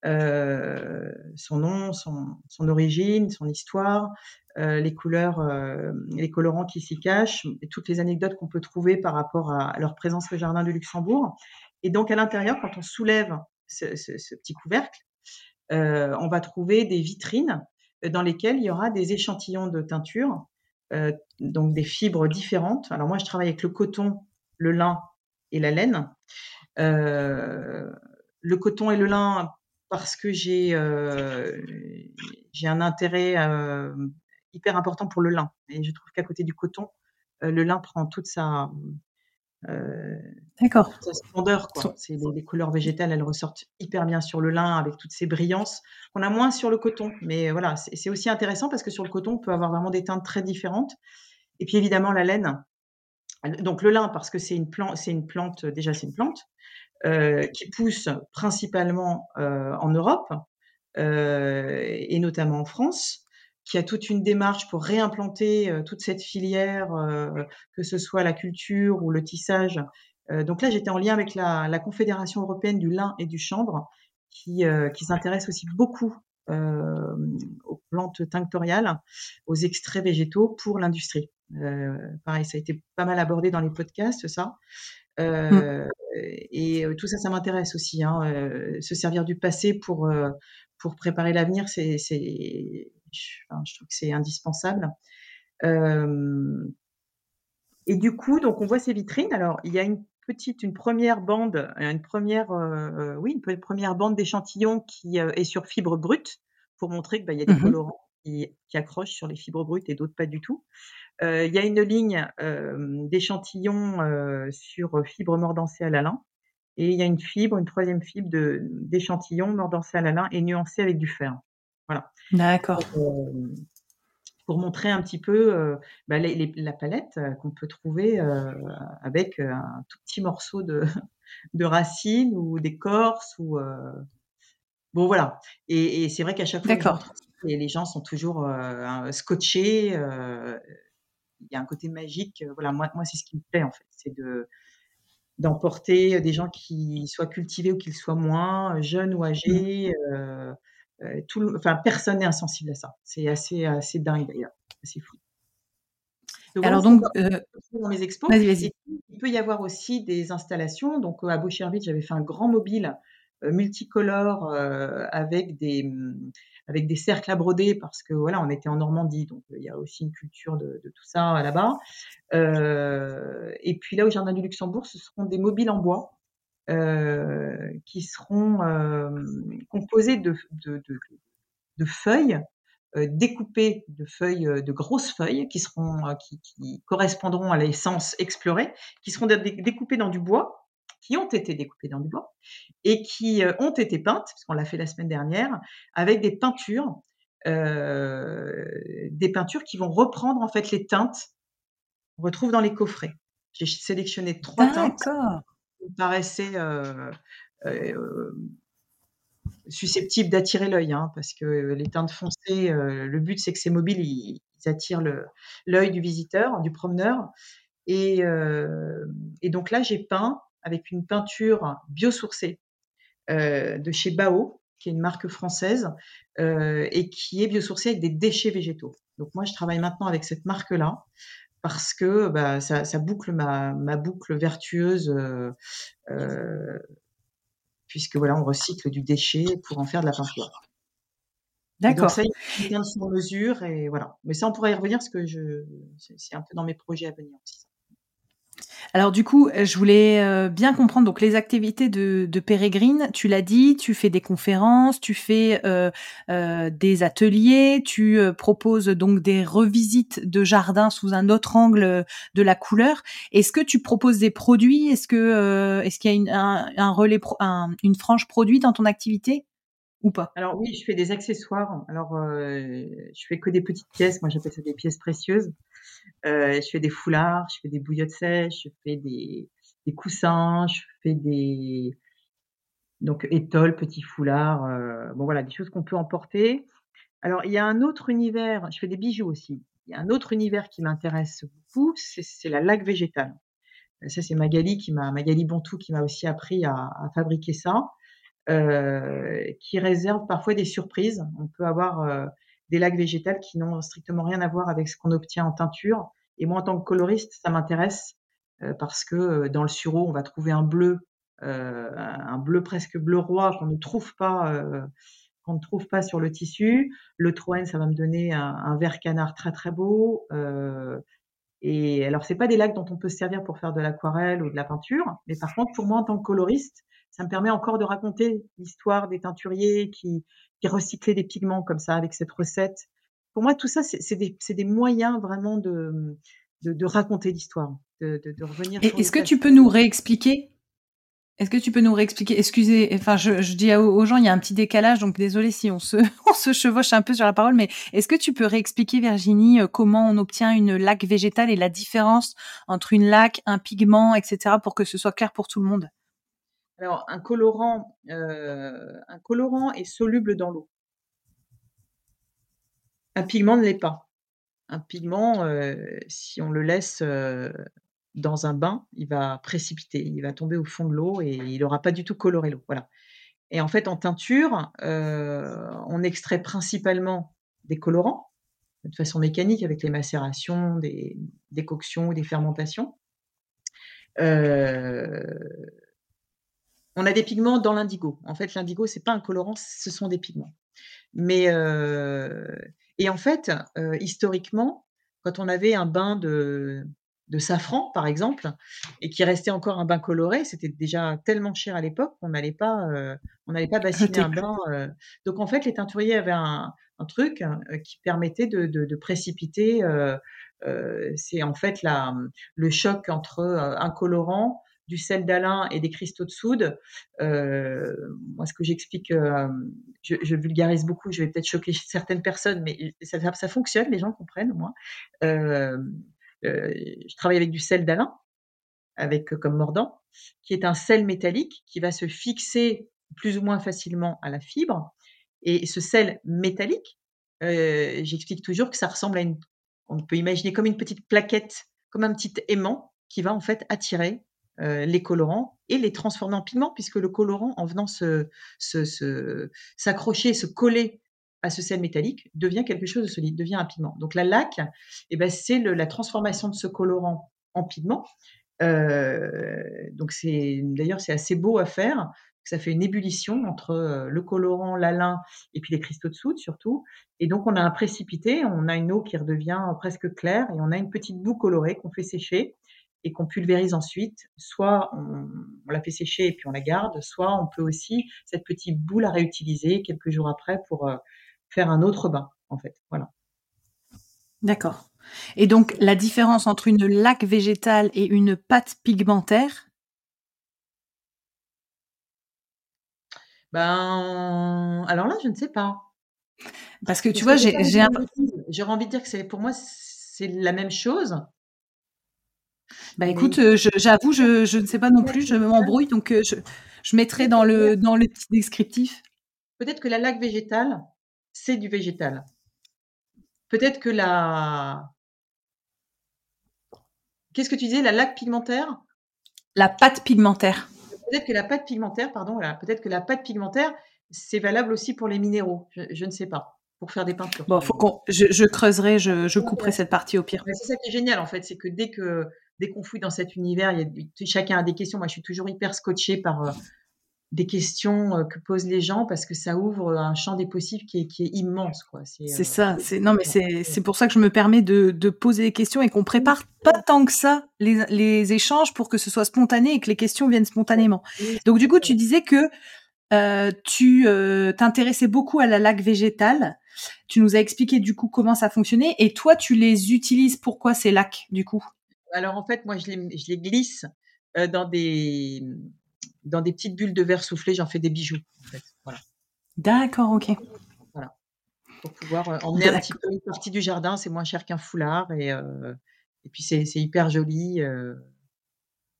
[0.04, 4.11] son nom, son, origine, son histoire,
[4.59, 8.99] euh, les couleurs, euh, les colorants qui s'y cachent, toutes les anecdotes qu'on peut trouver
[8.99, 11.37] par rapport à, leur présence au jardin du Luxembourg.
[11.82, 15.00] Et donc à l'intérieur, quand on soulève ce, petit couvercle,
[15.73, 17.64] euh, on va trouver des vitrines
[18.06, 20.47] dans lesquelles il y aura des échantillons de teinture,
[21.40, 22.92] donc des fibres différentes.
[22.92, 24.21] Alors moi, je travaille avec le coton,
[24.59, 25.00] le lin
[25.50, 26.11] et la laine.
[26.76, 29.52] le coton et le lin
[29.92, 30.70] parce que j'ai
[32.52, 33.37] j'ai un intérêt
[34.52, 35.50] hyper important pour le lin.
[35.68, 36.88] Et je trouve qu'à côté du coton,
[37.42, 38.70] euh, le lin prend toute sa,
[39.68, 40.16] euh,
[40.61, 40.92] D'accord.
[41.00, 41.68] Sa splendeur.
[41.68, 41.94] Quoi.
[41.96, 45.82] C'est les, couleurs végétales, elles ressortent hyper bien sur le lin avec toutes ces brillances
[46.12, 47.12] qu'on a moins sur le coton.
[47.22, 50.04] Mais voilà, c'est aussi intéressant parce que sur le coton, on peut avoir vraiment des
[50.04, 50.92] teintes très différentes.
[51.61, 52.64] Et puis évidemment, la laine.
[53.58, 56.46] Donc le lin, parce que c'est une, plante, c'est une plante, déjà c'est une plante,
[56.91, 60.32] euh, qui pousse principalement en Europe
[60.97, 63.23] et notamment en France
[63.64, 67.44] qui a toute une démarche pour réimplanter euh, toute cette filière, euh,
[67.75, 69.80] que ce soit la culture ou le tissage.
[70.30, 73.38] Euh, donc là, j'étais en lien avec la, la, Confédération européenne du lin et du
[73.38, 73.88] chanvre,
[74.30, 76.16] qui, qui s'intéresse aussi beaucoup
[76.49, 78.99] aux plantes tinctoriales,
[79.47, 81.31] aux extraits végétaux pour l'industrie.
[82.24, 84.55] pareil, ça a été pas mal abordé dans les podcasts, ça.
[85.18, 85.85] Mmh.
[86.14, 88.03] Et tout ça, ça m'intéresse aussi.
[88.03, 88.20] Hein,
[88.81, 90.11] se servir du passé pour
[90.79, 91.96] pour préparer l'avenir, c'est
[93.12, 94.90] je, trouve que c'est indispensable.
[95.64, 96.64] Euh,
[97.87, 99.33] et du coup, donc on voit ces vitrines.
[99.33, 103.94] Alors, il y a une petite, une première bande, une première, euh, oui, une première
[103.94, 106.40] bande d'échantillons qui euh, est sur fibre brute
[106.79, 109.88] pour montrer qu'il bah, y a des mmh colorants qui, accrochent sur les fibres brutes
[109.88, 110.64] et d'autres pas du tout.
[111.22, 112.26] Il y a une ligne
[113.08, 113.98] d'échantillons
[114.50, 116.22] sur fibre mordancée à la lin.
[116.76, 120.40] Et il y a une fibre, une troisième fibre d'échantillons mordancée à la lin et
[120.40, 121.38] nuancée avec du fer.
[121.88, 122.11] Voilà.
[122.32, 122.80] D'accord.
[122.96, 123.48] Euh,
[124.46, 125.76] pour montrer un petit peu euh,
[126.08, 128.18] bah, la palette euh, qu'on peut trouver
[129.02, 130.82] avec un tout petit morceau de,
[131.54, 133.58] de racines ou d'écorce ou
[134.94, 135.40] bon voilà.
[135.68, 136.98] Et, c'est vrai qu'à chaque fois,
[137.44, 138.48] les gens sont toujours
[139.11, 139.98] scotchés.
[141.50, 142.44] Il y a un côté magique.
[142.55, 144.48] Voilà, moi, moi c'est ce qui me plaît en fait, c'est de
[145.38, 149.92] d'emporter des gens qui soient cultivés ou qu'ils soient moins, jeunes ou âgés.
[150.11, 150.55] Mmh.
[151.02, 152.96] Euh, tout, enfin, personne n'est insensible à ça.
[153.05, 154.52] C'est assez, assez dingue d'ailleurs,
[154.83, 155.16] assez fou.
[156.62, 157.40] Alors donc, euh,
[157.72, 161.00] dans mes expos, il peut y avoir aussi des installations.
[161.00, 162.98] Donc à Boucherville, j'avais fait un grand mobile
[163.42, 164.55] euh, multicolore
[165.12, 165.90] avec des
[166.72, 169.68] avec des cercles à broder parce que voilà, on était en Normandie, donc il y
[169.68, 171.76] a aussi une culture de, tout ça là-bas.
[172.32, 176.18] et puis là, au Jardin du Luxembourg, ce seront des mobiles en bois
[176.70, 179.11] euh, qui seront euh,
[179.68, 182.40] composés de, de, feuilles
[182.96, 188.72] euh, découpées de feuilles, de grosses feuilles qui seront, qui, qui correspondront à l'essence explorée,
[189.02, 190.62] qui seront découpées dans du bois,
[191.02, 192.34] qui ont été découpées dans du bois
[192.84, 195.60] et qui ont été peintes, puisqu'on l'a fait la semaine dernière,
[195.94, 197.02] avec des peintures,
[197.46, 198.64] euh,
[199.10, 201.18] des peintures qui vont reprendre en fait les teintes
[202.16, 203.12] qu'on retrouve dans les coffrets.
[203.52, 205.08] J'ai sélectionné trois teintes
[205.82, 207.10] me paraissait euh,
[207.66, 208.32] euh,
[209.68, 213.70] susceptible d'attirer l'œil, hein, parce que les teintes foncées, euh, le but c'est que ces
[213.70, 215.02] mobiles, ils, attirent
[215.66, 217.30] l'œil du visiteur, du promeneur.
[217.88, 222.61] Et, et donc là, j'ai peint avec une peinture biosourcée
[223.29, 225.90] de chez Bao, qui est une marque française,
[226.38, 228.94] et qui est biosourcée avec des déchets végétaux.
[229.18, 231.05] Donc moi, je travaille maintenant avec cette marque-là
[231.62, 235.53] parce que bah, ça, ça, boucle ma, ma, boucle vertueuse, euh,
[236.11, 236.79] euh,
[237.87, 240.51] puisque voilà, on recycle du déchet pour en faire de la peinture.
[241.79, 242.11] D'accord.
[242.11, 242.22] Ça,
[242.59, 244.18] il sur mesure et voilà.
[244.25, 245.64] Mais ça, on pourrait y revenir parce que je,
[246.16, 247.66] c'est un peu dans mes projets à venir aussi.
[248.94, 253.09] Alors du coup, euh, je voulais euh, bien comprendre donc les activités de, de Pérégrine.
[253.12, 255.90] Tu l'as dit, tu fais des conférences, tu fais euh,
[256.29, 262.55] des ateliers, tu proposes donc des revisites de jardin sous un autre angle de la
[262.55, 263.03] couleur.
[263.33, 264.88] Est-ce que tu proposes des produits?
[264.88, 267.20] Est-ce que est-ce qu'il y a une, un, relais,
[267.83, 269.46] une frange produit dans ton activité
[270.03, 270.33] ou pas?
[270.37, 271.85] Alors oui, je fais des accessoires.
[271.88, 274.20] Alors je fais que des petites pièces.
[274.22, 275.53] Moi, j'appelle ça des pièces précieuses.
[276.24, 279.48] Euh, je fais des foulards, je fais des bouillottes sèches, je fais des,
[279.96, 281.98] coussins, je fais des
[283.00, 286.64] donc étoiles, petits foulards, euh, bon voilà, des choses qu'on peut emporter.
[287.22, 289.62] Alors il y a un autre univers, je fais des bijoux aussi.
[289.86, 293.34] Il y a un autre univers qui m'intéresse beaucoup, c'est la laque végétale.
[294.06, 297.90] Ça c'est Magali qui m'a Magali Bontou qui m'a aussi appris à, fabriquer ça,
[298.48, 301.24] euh, qui réserve parfois des surprises.
[301.38, 302.26] On peut avoir euh,
[302.72, 306.11] des lacs végétales qui n'ont strictement rien à voir avec ce qu'on obtient en teinture.
[306.38, 308.16] Et moi, en tant que coloriste, ça m'intéresse
[308.62, 311.00] euh, parce que euh, dans le sureau, on va trouver un bleu,
[311.42, 314.50] euh, un bleu presque bleu roi qu'on ne trouve pas,
[315.42, 316.96] qu'on ne trouve pas sur le tissu.
[317.18, 320.26] Le Troène, ça va me donner un, vert canard très très beau.
[321.61, 324.42] et alors, c'est pas des lacs dont on peut se servir pour faire de l'aquarelle
[324.42, 327.29] ou de la peinture, mais par contre, pour moi, en tant que coloriste, ça me
[327.29, 330.25] permet encore de raconter l'histoire des teinturiers qui,
[330.64, 332.88] recycler des pigments comme ça avec cette recette.
[333.35, 336.16] Pour moi, tout ça, c'est des, des, moyens vraiment de,
[336.62, 338.81] de, raconter l'histoire, de, de, revenir.
[338.83, 340.53] Est-ce que tu peux nous réexpliquer?
[341.38, 342.38] Est-ce que tu peux nous réexpliquer?
[342.38, 345.51] Excusez, enfin, je, je, dis aux gens, il y a un petit décalage, donc désolé
[345.51, 345.96] si on se,
[346.31, 349.61] on se chevauche un peu sur la parole, mais est-ce que tu peux réexpliquer, Virginie,
[349.61, 352.37] euh, comment on obtient une laque végétale et la différence
[352.68, 355.90] entre une laque, un pigment, etc., pour que ce soit clair pour tout le monde?
[356.83, 360.68] Alors, un colorant, euh, un colorant est soluble dans l'eau.
[363.14, 364.11] Un pigment ne l'est pas.
[364.68, 365.77] Un pigment, euh,
[366.09, 367.53] si on le laisse euh,
[368.16, 371.61] dans un bain, il va précipiter, il va tomber au fond de l'eau et il
[371.61, 372.64] n'aura pas du tout coloré l'eau.
[372.66, 372.88] Voilà.
[373.53, 378.33] Et en fait, en teinture, on extrait principalement des colorants
[378.83, 381.16] de façon mécanique avec les macérations, des
[381.53, 382.97] décoctions ou des fermentations.
[386.96, 388.20] On a des pigments dans l'indigo.
[388.24, 390.55] En fait, l'indigo, c'est pas un colorant, ce sont des pigments.
[391.14, 392.46] Mais euh,
[392.98, 394.87] et en fait, euh, historiquement,
[395.22, 396.87] quand on avait un bain de,
[397.38, 398.50] safran, par exemple,
[399.00, 402.52] et qui restait encore un bain coloré, c'était déjà tellement cher à l'époque qu'on n'allait
[402.52, 404.57] pas, euh, on n'allait pas bassiner un bain.
[405.24, 406.74] Donc en fait, les teinturiers avaient un,
[407.09, 407.42] truc
[407.85, 409.83] qui permettait de, précipiter.
[411.16, 412.14] c'est en fait la,
[412.55, 416.79] le choc entre un colorant du sel d'Alain et des cristaux de soude.
[417.21, 417.95] Euh,
[418.37, 419.49] moi, ce que j'explique, euh,
[420.03, 424.53] je, vulgarise beaucoup, je vais peut-être choquer certaines personnes, mais ça, fonctionne, les gens comprennent,
[424.55, 424.73] moi.
[425.25, 425.79] Euh,
[426.42, 428.12] je travaille avec du sel d'Alain,
[428.97, 430.01] avec comme mordant,
[430.42, 434.40] qui est un sel métallique qui va se fixer plus ou moins facilement à la
[434.40, 434.95] fibre.
[435.42, 436.99] Et ce sel métallique,
[437.40, 439.38] j'explique toujours que ça ressemble à une,
[439.88, 443.64] on peut imaginer comme une petite plaquette, comme un petit aimant qui va en fait
[443.68, 444.25] attirer
[444.60, 448.28] euh, les colorants et les transformer en pigments, puisque le colorant, en venant se,
[449.76, 451.00] s'accrocher, se, coller
[451.42, 453.96] à ce sel métallique, devient quelque chose de solide, devient un pigment.
[453.98, 454.60] Donc la laque,
[455.10, 458.04] eh ben, c'est la transformation de ce colorant en pigment.
[458.62, 459.62] Euh,
[459.92, 462.10] donc c'est d'ailleurs c'est assez beau à faire.
[462.44, 465.20] Ça fait une ébullition entre euh, le colorant, l'alun
[465.54, 466.84] et puis les cristaux de soude surtout.
[467.20, 470.60] Et donc on a un précipité, on a une eau qui redevient presque claire et
[470.60, 472.56] on a une petite boue colorée qu'on fait sécher
[473.04, 474.18] et qu'on pulvérise ensuite.
[474.36, 475.28] Soit on,
[475.68, 479.02] la fait sécher et puis on la garde, soit on peut aussi cette petite boule
[479.02, 480.96] la réutiliser quelques jours après pour euh,
[481.48, 482.74] faire un autre bain, en fait.
[482.90, 483.10] Voilà.
[484.42, 484.90] D'accord.
[485.36, 489.68] Et donc la différence entre une laque végétale et une pâte pigmentaire?
[493.52, 495.76] Ben, alors là, je ne sais pas.
[496.86, 497.84] Parce que tu vois, j'ai, j'ai
[498.48, 501.16] J'aurais envie de dire que c'est pour moi c'est la même chose,
[502.98, 506.22] bah écoute, euh, j'avoue, je, je, ne sais pas non plus, je m'embrouille, donc euh,
[506.24, 506.37] je,
[506.82, 509.02] je, mettrai dans le, dans le petit descriptif.
[509.58, 510.80] Peut-être que la laque végétale,
[511.32, 512.24] c'est du végétal.
[513.48, 514.90] Peut-être que la.
[517.35, 518.80] Qu'est-ce que tu disais, la laque pigmentaire?
[519.56, 520.68] La pâte pigmentaire.
[521.11, 523.72] Peut-être que la pâte pigmentaire, pardon, peut-être que la pâte pigmentaire,
[524.11, 525.68] c'est valable aussi pour les minéraux.
[525.70, 527.44] Je, ne sais pas pour faire des peintures.
[527.46, 530.44] Bon, faut qu'on, je, je, creuserai, je, je couperai cette partie au pire.
[530.46, 532.26] C'est ça qui est génial en fait, c'est que dès que
[532.58, 534.98] dès qu'on fouille dans cet univers, il y a, chacun a des questions.
[534.98, 536.52] Moi, je suis toujours hyper scotchée par, euh,
[537.32, 540.84] des questions euh, que posent les gens parce que ça ouvre un champ des possibles
[540.84, 541.82] qui est, qui est immense.
[541.84, 542.02] Quoi.
[542.04, 542.76] C'est, euh, ça.
[542.78, 545.82] C'est, non, mais c'est, pour ça que je me permets de, de poser des questions
[545.82, 549.74] et qu'on prépare pas tant que ça les, les, échanges pour que ce soit spontané
[549.74, 551.02] et que les questions viennent spontanément.
[551.46, 552.48] Donc, du coup, tu disais que
[553.64, 554.06] tu
[554.56, 556.58] t'intéressais beaucoup à la laque végétale.
[557.08, 560.36] Tu nous as expliqué du coup comment ça fonctionnait et toi, tu les utilises.
[560.36, 561.62] Pourquoi ces lacs du coup?
[562.12, 563.85] Alors en fait, moi, je les, je les glisse
[564.37, 565.42] euh, dans des
[566.25, 568.18] dans des petites bulles de verre soufflé, j'en fais des bijoux.
[568.40, 568.62] En fait.
[568.85, 569.01] Voilà.
[569.57, 570.31] D'accord, ok.
[570.94, 571.16] Voilà.
[571.81, 574.59] Pour pouvoir euh, emmener un petit peu une partie du jardin, c'est moins cher qu'un
[574.59, 577.61] foulard et, et puis c'est hyper joli.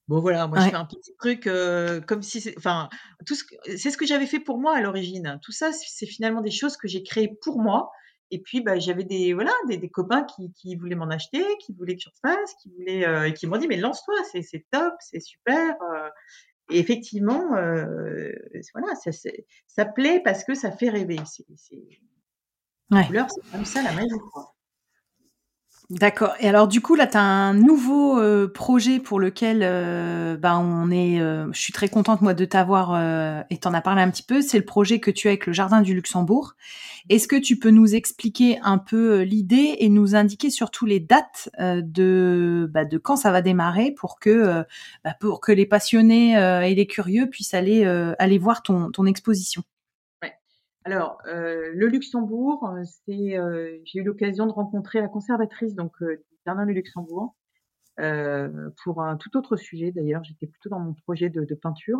[0.09, 2.91] Bon voilà, moi je fais un petit truc euh, comme si, c'est, enfin,
[3.25, 3.45] tout ce
[3.77, 5.39] c'est ce que j'avais fait pour moi à l'origine.
[5.43, 7.91] Tout ça, c'est finalement des choses que j'ai créées pour moi.
[8.35, 11.75] Et puis, bah, j'avais des voilà des, des copains qui, qui voulaient m'en acheter, qui
[11.75, 14.65] voulaient que je fasse, qui voulaient euh, et qui m'ont dit mais lance-toi, c'est, c'est
[14.71, 15.77] top, c'est super.
[15.83, 16.09] Euh.
[16.71, 18.33] Et effectivement, euh,
[18.75, 19.11] voilà, ça,
[19.67, 21.19] ça plaît parce que ça fait rêver.
[21.27, 22.01] C'est, c'est...
[22.91, 23.07] Ouais.
[23.07, 24.09] couleur, c'est comme ça la magie.
[24.33, 24.52] Quoi.
[25.93, 26.33] D'accord.
[26.41, 30.57] Et alors du coup là, tu as un nouveau euh, projet pour lequel euh, bah,
[30.59, 31.21] on est.
[31.21, 34.23] Euh, je suis très contente moi de t'avoir euh, et t'en as parlé un petit
[34.23, 34.41] peu.
[34.41, 36.55] C'est le projet que tu as avec le Jardin du Luxembourg.
[37.11, 41.51] Est-ce que tu peux nous expliquer un peu l'idée et nous indiquer surtout les dates
[41.61, 44.65] de bah, de quand ça va démarrer pour que
[45.05, 46.33] bah, pour que les passionnés
[46.71, 47.85] et les curieux puissent aller
[48.19, 49.63] aller voir ton ton exposition?
[50.85, 56.19] Alors, euh, le Luxembourg, euh, euh, j'ai eu l'occasion de rencontrer la conservatrice donc du
[56.45, 57.37] jardin du Luxembourg
[58.83, 59.93] pour un tout autre sujet.
[59.93, 61.99] D'ailleurs, j'étais plutôt dans mon projet de, peinture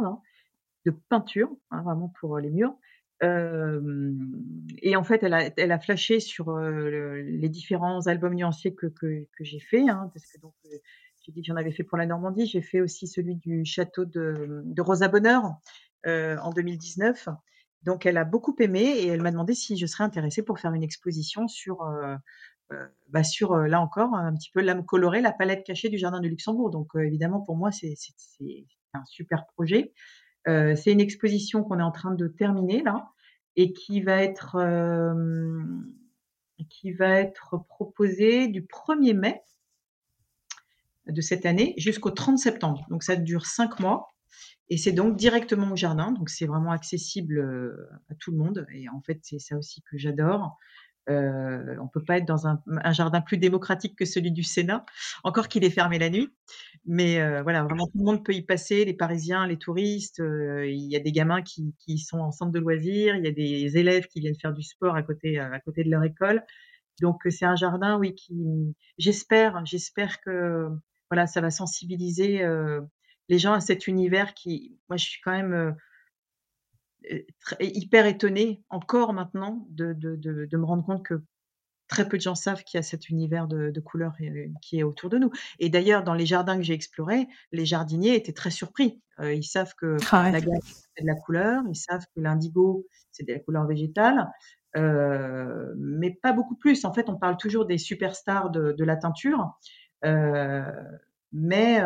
[0.85, 2.75] de peinture, hein, vraiment pour les murs.
[3.23, 9.27] et en fait, elle a, elle a flashé sur les différents albums nuanciers que, que,
[9.37, 12.07] que j'ai fait, hein, parce que donc j'ai dit que j'en avais fait pour la
[12.07, 12.47] Normandie.
[12.47, 15.55] J'ai fait aussi celui du château de, de Rosa Bonheur
[16.05, 17.29] en 2019.
[17.85, 20.73] Donc, elle a beaucoup aimé et elle m'a demandé si je serais intéressée pour faire
[20.73, 22.17] une exposition sur, euh,
[22.73, 25.99] euh, bah sur euh, là encore, un petit peu l'âme colorée, la palette cachée du
[25.99, 26.71] Jardin de Luxembourg.
[26.71, 27.95] Donc, évidemment, pour moi, c'est
[28.95, 29.93] un super projet.
[30.47, 33.09] c'est une exposition qu'on est en train de terminer là
[33.57, 34.57] et qui va être,
[36.69, 39.43] qui va être proposée du 1er mai
[41.07, 42.87] de cette année jusqu'au 30 septembre.
[42.91, 44.12] Donc, ça dure cinq mois.
[44.69, 48.67] Et c'est donc directement au jardin, donc c'est vraiment accessible euh, à tout le monde.
[48.75, 50.59] Et en fait, c'est ça aussi que j'adore.
[51.11, 54.87] Euh, on peut pas être dans un, jardin plus démocratique que celui du Sénat,
[55.25, 56.29] encore qu'il est fermé la nuit.
[56.85, 60.21] Mais euh, voilà, vraiment tout le monde peut y passer, les Parisiens, les touristes.
[60.21, 63.33] Euh, il y a des gamins qui, sont en centre de loisirs, il y a
[63.33, 66.45] des élèves qui viennent faire du sport à côté, à côté de leur école.
[67.01, 70.69] Donc c'est un jardin, oui, qui j'espère, j'espère que
[71.11, 72.45] voilà, ça va sensibiliser
[73.29, 75.73] les gens à cet univers qui, moi, je suis quand même euh,
[77.13, 77.23] euh,
[77.61, 81.23] hyper étonnée encore maintenant de, de, de, de, me rendre compte que
[81.89, 84.79] très peu de gens savent qu'il y a cet univers de, de couleurs euh, qui
[84.79, 85.31] est autour de nous.
[85.59, 89.01] Et d'ailleurs, dans les jardins que j'ai explorés, les jardiniers étaient très surpris.
[89.21, 93.33] ils savent que ah la c'est de la couleur, ils savent que l'indigo c'est de
[93.33, 94.31] la couleur végétale,
[94.77, 96.85] euh, mais pas beaucoup plus.
[96.85, 99.59] En fait, on parle toujours des superstars de, de la teinture,
[100.05, 100.65] euh,
[101.33, 101.81] mais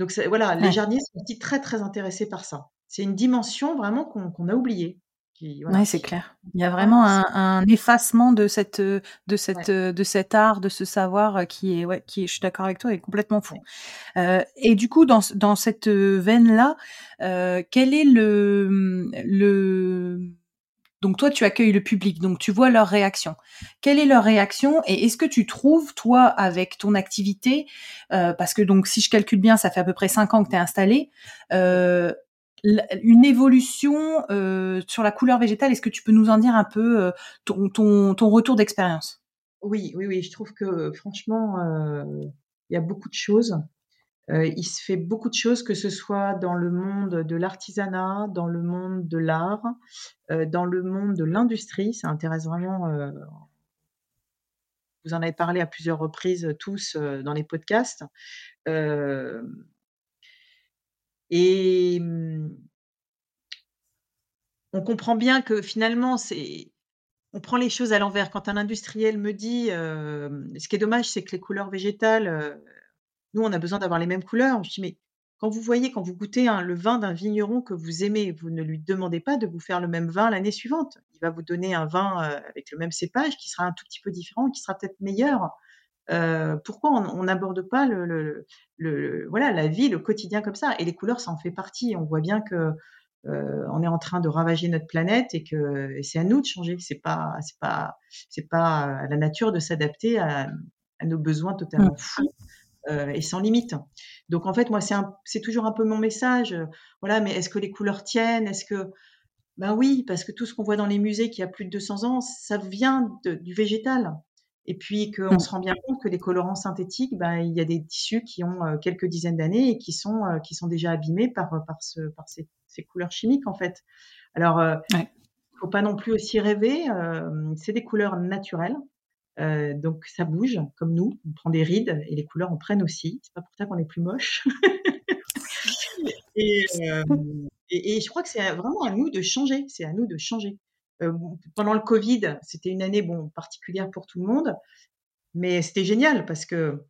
[0.00, 2.70] donc voilà, les jardiniers sont aussi très très intéressés par ça.
[2.88, 4.98] C'est une dimension vraiment qu'on a oubliée.
[5.42, 6.36] Oui, c'est clair.
[6.54, 10.84] Il y a vraiment un, effacement de cette de cette de cet art, de ce
[10.84, 13.56] savoir euh, qui est ouais, qui est, je suis d'accord avec toi, est complètement fou.
[14.18, 16.76] Euh, et du coup, dans dans cette veine là,
[17.22, 20.20] euh, quel est le le
[21.00, 23.36] donc toi, tu accueilles le public, donc tu vois leur réaction.
[23.80, 27.66] Quelle est leur réaction et est-ce que tu trouves, toi, avec ton activité,
[28.12, 30.44] euh, parce que donc si je calcule bien, ça fait à peu près cinq ans
[30.44, 31.10] que tu es installé,
[31.52, 32.12] euh,
[33.02, 33.96] une évolution
[34.30, 37.10] euh, sur la couleur végétale, est-ce que tu peux nous en dire un peu
[37.46, 39.22] ton, ton, ton, retour d'expérience?
[39.62, 41.56] Oui, oui, oui, je trouve que franchement,
[42.68, 43.56] il y a beaucoup de choses.
[44.30, 48.28] Euh, il se fait beaucoup de choses, que ce soit dans le monde de l'artisanat,
[48.32, 49.64] dans le monde de l'art,
[50.30, 51.94] euh, dans le monde de l'industrie.
[51.94, 52.88] Ça intéresse vraiment.
[52.88, 53.10] Euh,
[55.04, 58.04] vous en avez parlé à plusieurs reprises tous dans les podcasts.
[61.30, 62.56] et hum,
[64.72, 66.16] on comprend bien que finalement,
[67.32, 68.30] on prend les choses à l'envers.
[68.30, 72.60] Quand un industriel me dit, ce qui est dommage, c'est que les couleurs végétales,
[73.34, 74.62] nous, on a besoin d'avoir les mêmes couleurs.
[74.64, 74.96] Je dis, mais
[75.38, 78.62] quand vous voyez, quand vous goûtez le vin d'un vigneron que vous aimez, vous ne
[78.62, 80.98] lui demandez pas de vous faire le même vin l'année suivante.
[81.14, 83.84] Il va vous donner un vin euh, avec le même cépage qui sera un tout
[83.84, 85.50] petit peu différent, qui sera peut-être meilleur.
[86.64, 88.44] pourquoi on n'aborde pas le,
[88.76, 90.74] le, voilà, la vie, le quotidien comme ça?
[90.78, 91.94] Et les couleurs, ça en fait partie.
[91.96, 92.72] On voit bien que
[93.24, 96.76] on est en train de ravager notre planète et que c'est à nous de changer.
[96.80, 97.96] C'est pas, c'est pas,
[98.28, 100.50] c'est pas à la nature de s'adapter à,
[100.98, 102.24] à, nos besoins totalement mmh.
[102.88, 103.74] Fous et sans limite.
[104.28, 104.80] Donc en fait, moi,
[105.24, 106.56] c'est toujours un peu mon message.
[107.00, 108.48] voilà, mais est-ce que les couleurs tiennent?
[108.48, 108.90] Est-ce que
[109.60, 111.70] ben oui, parce que tout ce qu'on voit dans les musées qui a plus de
[111.70, 114.16] 200 ans, ça vient du végétal.
[114.64, 115.38] Et puis qu'on mmh.
[115.38, 118.42] se rend bien compte que les colorants synthétiques, ben, il y a des tissus qui
[118.42, 121.76] ont euh, quelques dizaines d'années et qui sont, euh, qui sont déjà abîmés par, par,
[121.80, 123.84] ce, par ces, ces, couleurs chimiques, en fait.
[124.34, 124.62] Alors,
[124.92, 125.04] il ne
[125.60, 126.84] faut pas non plus aussi rêver.
[127.56, 128.76] c'est des couleurs naturelles.
[129.74, 131.18] Donc ça bouge, comme nous.
[131.26, 133.20] On prend des rides et les couleurs en prennent aussi.
[133.22, 134.46] C'est pas pour ça qu'on est plus moche.
[136.36, 136.66] et,
[137.70, 139.64] et, je crois que c'est vraiment à nous de changer.
[139.68, 140.58] C'est à nous de changer.
[141.02, 141.12] Euh,
[141.54, 144.54] pendant le Covid, c'était une année bon particulière pour tout le monde,
[145.34, 146.82] mais c'était génial parce que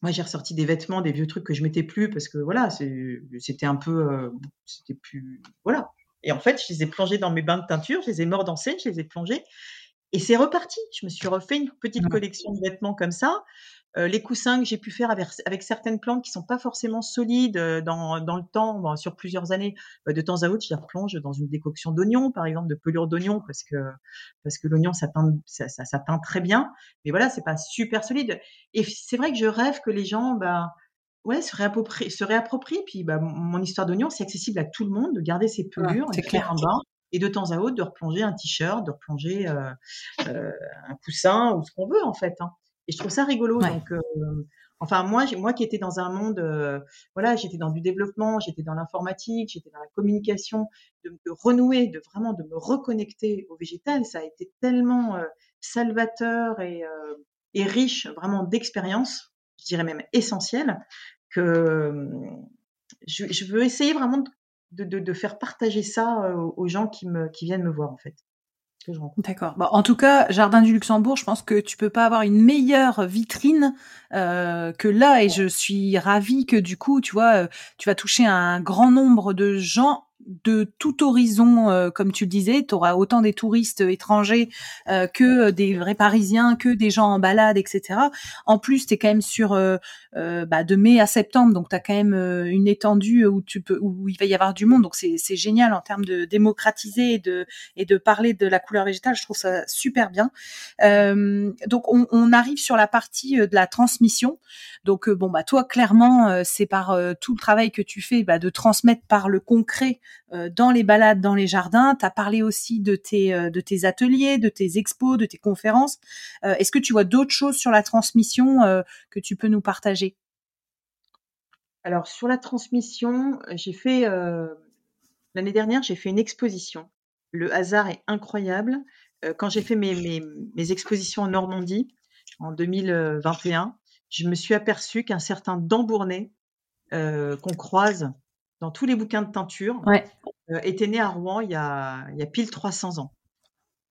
[0.00, 2.70] moi j'ai ressorti des vêtements, des vieux trucs que je mettais plus parce que voilà,
[2.70, 4.30] c'était un peu, euh,
[4.64, 5.90] c'était plus, voilà.
[6.22, 8.26] Et en fait, je les ai plongés dans mes bains de teinture, je les ai
[8.26, 9.44] mordancés, je les ai plongés,
[10.12, 10.80] et c'est reparti.
[10.98, 13.44] Je me suis refait une petite collection de vêtements comme ça.
[13.96, 17.56] Euh, les coussins que j'ai pu faire avec, certaines plantes qui sont pas forcément solides
[17.56, 19.74] euh, dans, dans le temps, sur plusieurs années,
[20.08, 22.74] euh, de temps à autre, je les replonge dans une décoction d'oignon, par exemple, de
[22.74, 23.76] pelure d'oignon, parce que
[24.44, 26.70] parce que l'oignon ça teint ça, ça, teint très bien,
[27.04, 28.40] mais voilà, c'est pas super solide.
[28.74, 30.74] Et c'est vrai que je rêve que les gens, bah
[31.24, 32.82] ouais, se réapproprient, se réapproprient.
[32.86, 36.10] Puis bah, mon histoire d'oignon, c'est accessible à tout le monde, de garder ses pelures,
[36.10, 36.80] de faire un bain
[37.12, 39.70] et de temps à autre de replonger un t-shirt, de replonger euh,
[40.18, 42.34] un coussin ou ce qu'on veut en fait.
[42.40, 42.50] Hein.
[42.88, 43.60] Et je trouve ça rigolo.
[43.60, 44.00] Donc, euh,
[44.80, 46.80] enfin, moi, moi qui étais dans un monde, euh,
[47.14, 50.68] voilà, j'étais dans du développement, j'étais dans l'informatique, j'étais dans la communication,
[51.04, 55.24] de, renouer, de vraiment de me reconnecter au végétal, ça a été tellement euh,
[55.60, 56.82] salvateur et,
[57.54, 60.78] et riche, vraiment d'expérience, je dirais même essentiel,
[61.30, 62.08] que
[63.06, 64.30] je, je, veux essayer vraiment de,
[64.72, 68.14] de, de faire partager ça aux gens qui, me, qui viennent me voir, en fait.
[69.18, 69.54] D'accord.
[69.56, 72.40] Bon, en tout cas, Jardin du Luxembourg, je pense que tu peux pas avoir une
[72.40, 73.74] meilleure vitrine
[74.14, 77.94] euh, que là, et je suis ravie que du coup, tu vois, euh, tu vas
[77.94, 82.74] toucher un grand nombre de gens de tout horizon, euh, comme tu le disais, tu
[82.74, 84.48] auras autant des touristes étrangers
[84.88, 88.00] euh, que des vrais Parisiens, que des gens en balade, etc.
[88.44, 89.78] En plus, tu es quand même sur euh,
[90.14, 93.78] bah, de mai à septembre, donc tu as quand même une étendue où tu peux,
[93.80, 97.18] où il va y avoir du monde, donc c'est génial en termes de démocratiser et
[97.18, 99.14] de et de parler de la couleur végétale.
[99.14, 100.30] Je trouve ça super bien.
[100.80, 104.38] donc on, on, arrive sur la partie de la transmission.
[104.84, 108.50] Donc bon bah toi clairement c'est par tout le travail que tu fais bah, de
[108.50, 111.94] transmettre par le concret euh, dans les balades, dans les jardins.
[111.98, 115.38] Tu as parlé aussi de tes, euh, de tes ateliers, de tes expos, de tes
[115.38, 115.98] conférences.
[116.44, 118.58] Euh, est-ce que tu vois d'autres choses sur la transmission
[119.10, 120.16] que tu peux nous partager?
[121.84, 124.02] Alors, sur la transmission, j'ai fait,
[125.34, 126.88] l'année dernière, j'ai fait une exposition.
[127.30, 128.76] Le hasard est incroyable.
[129.38, 130.20] quand j'ai fait mes,
[130.70, 131.88] expositions en Normandie
[132.38, 133.76] en 2021,
[134.10, 136.32] je me suis aperçue qu'un certain Dambournay
[136.90, 138.12] qu'on croise
[138.60, 139.82] dans tous les bouquins de teinture,
[140.50, 143.12] euh, était né à Rouen il y a, il y a pile 300 ans.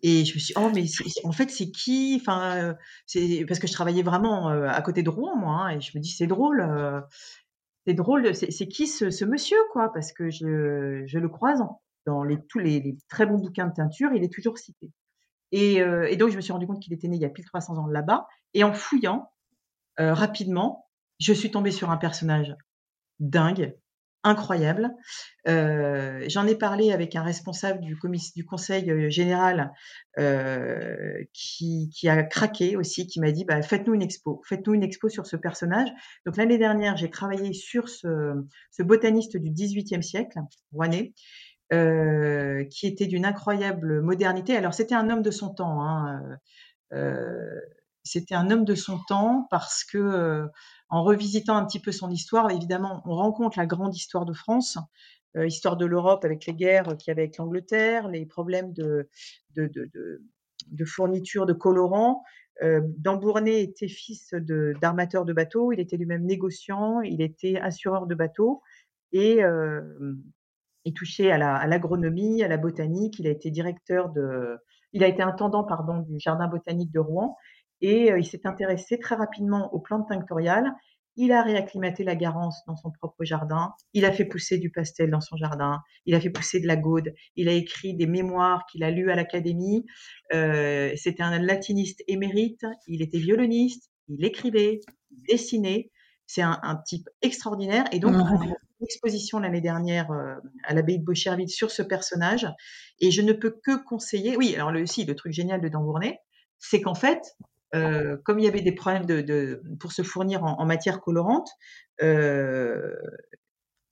[0.02, 0.86] Et je me suis dit, oh, mais
[1.24, 2.74] en fait, c'est qui Enfin, euh,
[3.08, 5.98] c'est parce que je travaillais vraiment euh, à côté de Rouen, moi, hein, et je
[5.98, 6.64] me dis, c'est drôle,
[7.86, 11.64] c'est drôle, c'est qui ce, ce, monsieur, quoi Parce que je, je le croise
[12.06, 14.92] dans les, tous les, les, très bons bouquins de teinture, il est toujours cité.
[15.52, 17.46] Et, et donc, je me suis rendu compte qu'il était né il y a pile
[17.46, 19.32] 300 ans là-bas, et en fouillant
[19.98, 20.88] rapidement,
[21.20, 22.56] je suis tombée sur un personnage
[23.20, 23.76] dingue,
[24.24, 24.94] incroyable.
[25.48, 27.98] Euh, j'en ai parlé avec un responsable du,
[28.46, 29.72] conseil euh, général
[30.18, 35.10] euh, qui, a craqué aussi, qui m'a dit bah, faites-nous une expo, faites-nous une expo
[35.10, 35.90] sur ce personnage.
[36.26, 38.34] Donc l'année dernière, j'ai travaillé sur ce,
[38.80, 40.40] botaniste du XVIIIe siècle,
[40.72, 41.14] rouennais,
[41.72, 44.56] qui était d'une incroyable modernité.
[44.58, 45.82] Alors c'était un homme de son temps.
[45.84, 46.22] Hein,
[48.04, 50.48] c'était un homme de son temps parce que
[50.90, 54.78] en revisitant un petit peu son histoire, évidemment, on rencontre la grande histoire de France,
[55.36, 59.10] euh, histoire de l'Europe avec les guerres qu'il y avait avec l'Angleterre, les problèmes de,
[59.56, 62.24] de, fourniture de colorants.
[62.64, 62.82] Euh,
[63.46, 64.34] était fils
[64.82, 68.64] d'armateur de, bateaux, il était lui-même négociant, il était assureur de bateaux
[69.12, 69.82] et euh,
[70.86, 73.20] il touchait à l'agronomie, à la botanique.
[73.20, 74.58] Il a été directeur de,
[74.94, 77.38] il a été intendant pardon du jardin botanique de Rouen
[77.82, 80.74] et il s'est intéressé très rapidement aux plantes tinctoriales.
[81.20, 83.74] Il a réacclimaté la garance dans son propre jardin.
[83.94, 85.82] Il a fait pousser du pastel dans son jardin.
[86.06, 87.16] Il a fait pousser de la gaude.
[87.36, 89.84] Il a écrit des mémoires qu'il a lues à l'académie.
[90.32, 92.64] Euh, C'était un latiniste émérite.
[92.86, 93.90] Il était violoniste.
[94.08, 95.90] il écrivait, il dessinait.
[96.28, 97.86] C'est un, type extraordinaire.
[97.92, 98.56] Et donc, on a fait une
[98.86, 102.48] exposition l'année dernière euh, à l'abbaye de Beaucherville sur ce personnage.
[103.00, 104.38] Et je ne peux que conseiller.
[104.38, 106.20] Oui, alors le, aussi, le truc génial de Dambournay,
[106.60, 107.38] c'est qu'en fait,
[107.76, 111.50] euh, comme il y avait des problèmes de, pour se fournir en, matière colorante,
[112.02, 112.94] euh,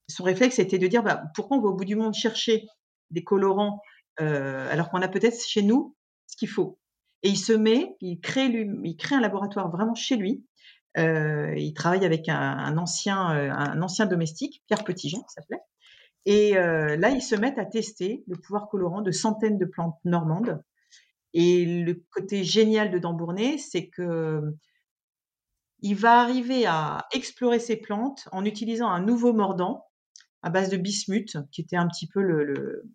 [0.08, 2.68] son réflexe était de dire bah, pourquoi on va au bout du monde chercher
[3.12, 3.82] des colorants
[4.18, 5.96] alors qu'on a peut-être chez nous
[6.28, 6.80] ce qu'il faut?
[7.24, 10.46] Et il se met, il crée, lui, il crée un laboratoire vraiment chez lui
[10.98, 15.62] euh, il travaille avec un, ancien, euh, un ancien domestique, Pierre Petitjean, ça s'appelait.
[16.26, 20.00] Et euh, là, ils se mettent à tester le pouvoir colorant de centaines de plantes
[20.06, 20.64] normandes.
[21.38, 24.42] Et le côté génial de Dambournay, c'est que
[25.82, 29.86] il va arriver à explorer ces plantes en utilisant un nouveau mordant
[30.42, 32.90] à base de bismuth, qui était un petit peu le,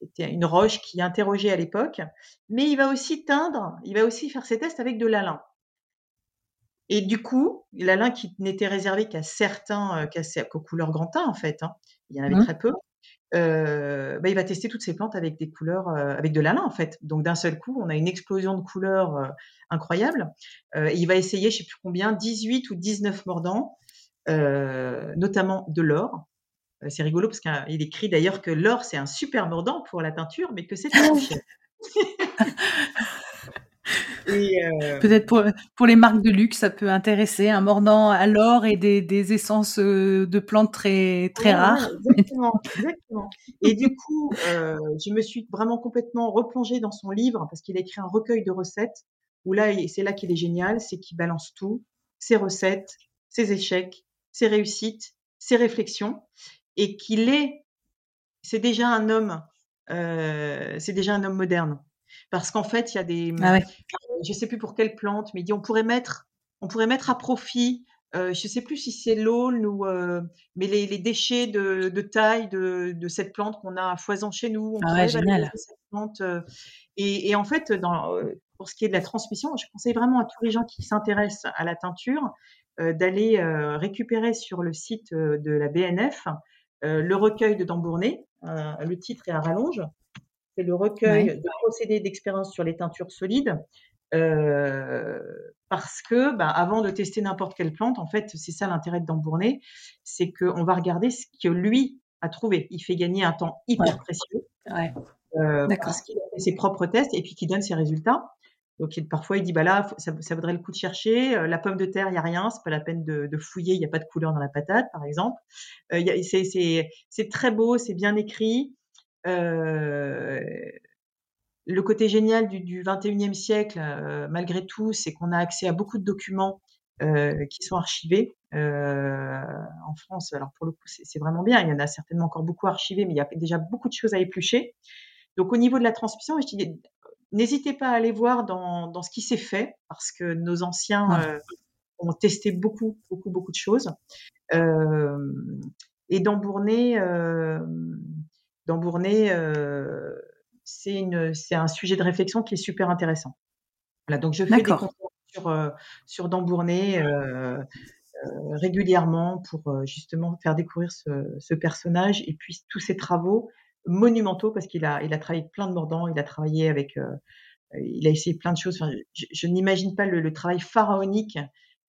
[0.00, 2.00] était une roche qui interrogeait à l'époque.
[2.48, 5.40] Mais il va aussi teindre, il va aussi faire ses tests avec de l'alun.
[6.88, 11.62] Et du coup, l'alun qui n'était réservé qu'à certains, euh, qu'aux couleurs grand en fait,
[11.62, 11.76] hein,
[12.08, 12.44] il y en avait mmh.
[12.44, 12.72] très peu,
[13.34, 16.62] euh, bah, il va tester toutes ces plantes avec des couleurs, euh, avec de l'alun
[16.62, 16.98] en fait.
[17.02, 19.32] Donc d'un seul coup, on a une explosion de couleurs
[19.70, 20.30] incroyable.
[20.74, 23.78] et il va essayer, je sais plus combien, 18 ou 19 mordants,
[24.28, 26.26] notamment de l'or.
[26.88, 30.50] C'est rigolo parce qu'il écrit d'ailleurs que l'or c'est un super mordant pour la teinture,
[30.54, 31.38] mais que c'est cher.
[34.30, 35.42] Euh, Peut-être pour,
[35.76, 39.32] pour les marques de luxe, ça peut intéresser un mordant à l'or et des, des,
[39.32, 41.90] essences euh, de plantes très, très rares.
[42.08, 43.30] Exactement, exactement.
[43.62, 47.76] Et du coup, euh, je me suis vraiment complètement replongée dans son livre parce qu'il
[47.76, 49.04] a écrit un recueil de recettes
[49.44, 51.82] où là, c'est là qu'il est génial, c'est qu'il balance tout,
[52.18, 52.94] ses recettes,
[53.28, 56.22] ses échecs, ses réussites, ses réflexions
[56.76, 57.64] et qu'il est,
[58.42, 59.42] c'est déjà un homme,
[59.88, 61.78] c'est déjà un homme moderne.
[62.30, 63.58] Parce qu'en fait, il y a des, ah
[64.26, 66.28] je sais plus pour quelle plante, mais il dit on pourrait mettre,
[66.60, 67.84] on pourrait mettre à profit.
[68.16, 70.20] Euh, je sais plus si c'est l'aulne ou, euh,
[70.56, 74.32] mais les, les, déchets de, de taille de, de, cette plante qu'on a à foison
[74.32, 74.78] chez nous.
[74.82, 75.52] On ah génial.
[75.54, 76.40] Cette plante, euh,
[76.96, 79.92] et, et, en fait, dans, euh, pour ce qui est de la transmission, je conseille
[79.92, 82.34] vraiment à tous les gens qui s'intéressent à la teinture
[82.80, 83.40] euh, d'aller
[83.76, 86.26] récupérer sur le site de la BNF
[86.82, 88.26] le recueil de Dambournay.
[88.42, 89.82] le titre est à rallonge.
[90.60, 93.58] C'est le recueil de procédés d'expérience sur les teintures solides.
[94.12, 95.20] Euh,
[95.70, 99.06] parce que bah, avant de tester n'importe quelle plante, en fait, c'est ça l'intérêt de
[99.06, 99.60] Dambournay,
[100.04, 102.66] c'est qu'on va regarder ce que lui a trouvé.
[102.70, 104.46] Il fait gagner un temps hyper précieux
[105.36, 108.24] euh, parce qu'il a fait ses propres tests et puis qu'il donne ses résultats.
[108.80, 111.58] Donc parfois il dit bah là ça, ça, vaudrait le coup de chercher euh, la
[111.58, 113.78] pomme de terre il y a rien c'est pas la peine de, de fouiller il
[113.78, 115.38] n'y a pas de couleur dans la patate par exemple
[115.92, 118.74] euh, c'est très beau c'est bien écrit
[119.24, 120.72] le
[121.82, 123.78] côté génial du, du 21e siècle,
[124.30, 126.60] malgré tout, c'est qu'on a accès à beaucoup de documents
[127.00, 130.32] qui sont archivés en France.
[130.32, 131.60] Alors pour le coup, c'est vraiment bien.
[131.60, 133.94] Il y en a certainement encore beaucoup archivés, mais il y a déjà beaucoup de
[133.94, 134.74] choses à éplucher.
[135.36, 136.80] Donc au niveau de la transmission, je dis,
[137.32, 141.20] n'hésitez pas à aller voir dans, dans ce qui s'est fait, parce que nos anciens
[141.20, 141.38] euh,
[141.98, 143.92] ont testé beaucoup, beaucoup, beaucoup de choses.
[144.54, 145.32] Euh,
[146.08, 147.60] et d'embourner, euh,
[148.70, 149.30] d'embourner
[150.64, 153.36] c'est un sujet de réflexion qui est super intéressant.
[154.06, 154.94] Voilà, donc je fais des conférences
[155.28, 155.70] sur, euh,
[156.06, 157.62] sur euh, euh,
[158.52, 163.50] régulièrement pour justement faire découvrir ce, personnage et puis tous ses travaux
[163.86, 166.98] monumentaux parce qu'il a, il a travaillé avec plein de mordants, il a travaillé avec,
[167.80, 168.82] il a essayé plein de choses.
[169.14, 171.38] je, n'imagine pas le, travail pharaonique.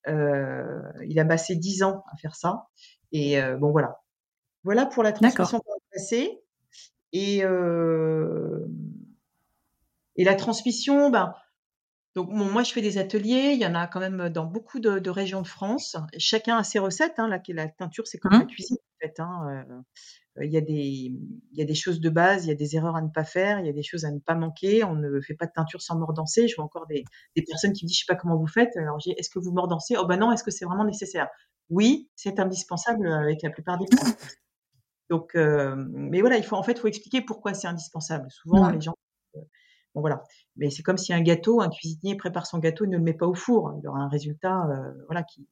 [0.07, 2.67] il a passé dix ans à faire ça.
[3.11, 3.99] Et bon, voilà.
[4.63, 6.40] Voilà pour la transmission par le passé.
[7.13, 8.65] Et, euh,
[10.15, 11.33] et la transmission, ben,
[12.15, 14.99] donc moi je fais des ateliers, il y en a quand même dans beaucoup de,
[14.99, 15.95] de régions de France.
[16.17, 17.19] Chacun a ses recettes.
[17.19, 18.47] Hein, la, la teinture, c'est comme la mmh.
[18.47, 19.19] cuisine en fait.
[19.19, 22.51] Hein, euh, il, y a des, il y a des choses de base, il y
[22.51, 24.35] a des erreurs à ne pas faire, il y a des choses à ne pas
[24.35, 24.83] manquer.
[24.83, 26.47] On ne fait pas de teinture sans mordancer.
[26.47, 27.03] Je vois encore des,
[27.35, 28.75] des personnes qui me disent je sais pas comment vous faites.
[28.77, 29.95] Alors j'ai est-ce que vous mordancez?
[29.97, 31.27] Oh ben non, est-ce que c'est vraiment nécessaire?
[31.69, 34.17] Oui, c'est indispensable avec la plupart des plantes.
[35.11, 38.31] Donc, euh, mais voilà, il faut en fait, faut expliquer pourquoi c'est indispensable.
[38.31, 38.95] Souvent, les gens,
[39.35, 39.41] euh,
[39.93, 40.23] bon voilà.
[40.55, 43.13] Mais c'est comme si un gâteau, un cuisinier prépare son gâteau, il ne le met
[43.13, 45.23] pas au four, il aura un résultat, euh, voilà.
[45.23, 45.45] Qui...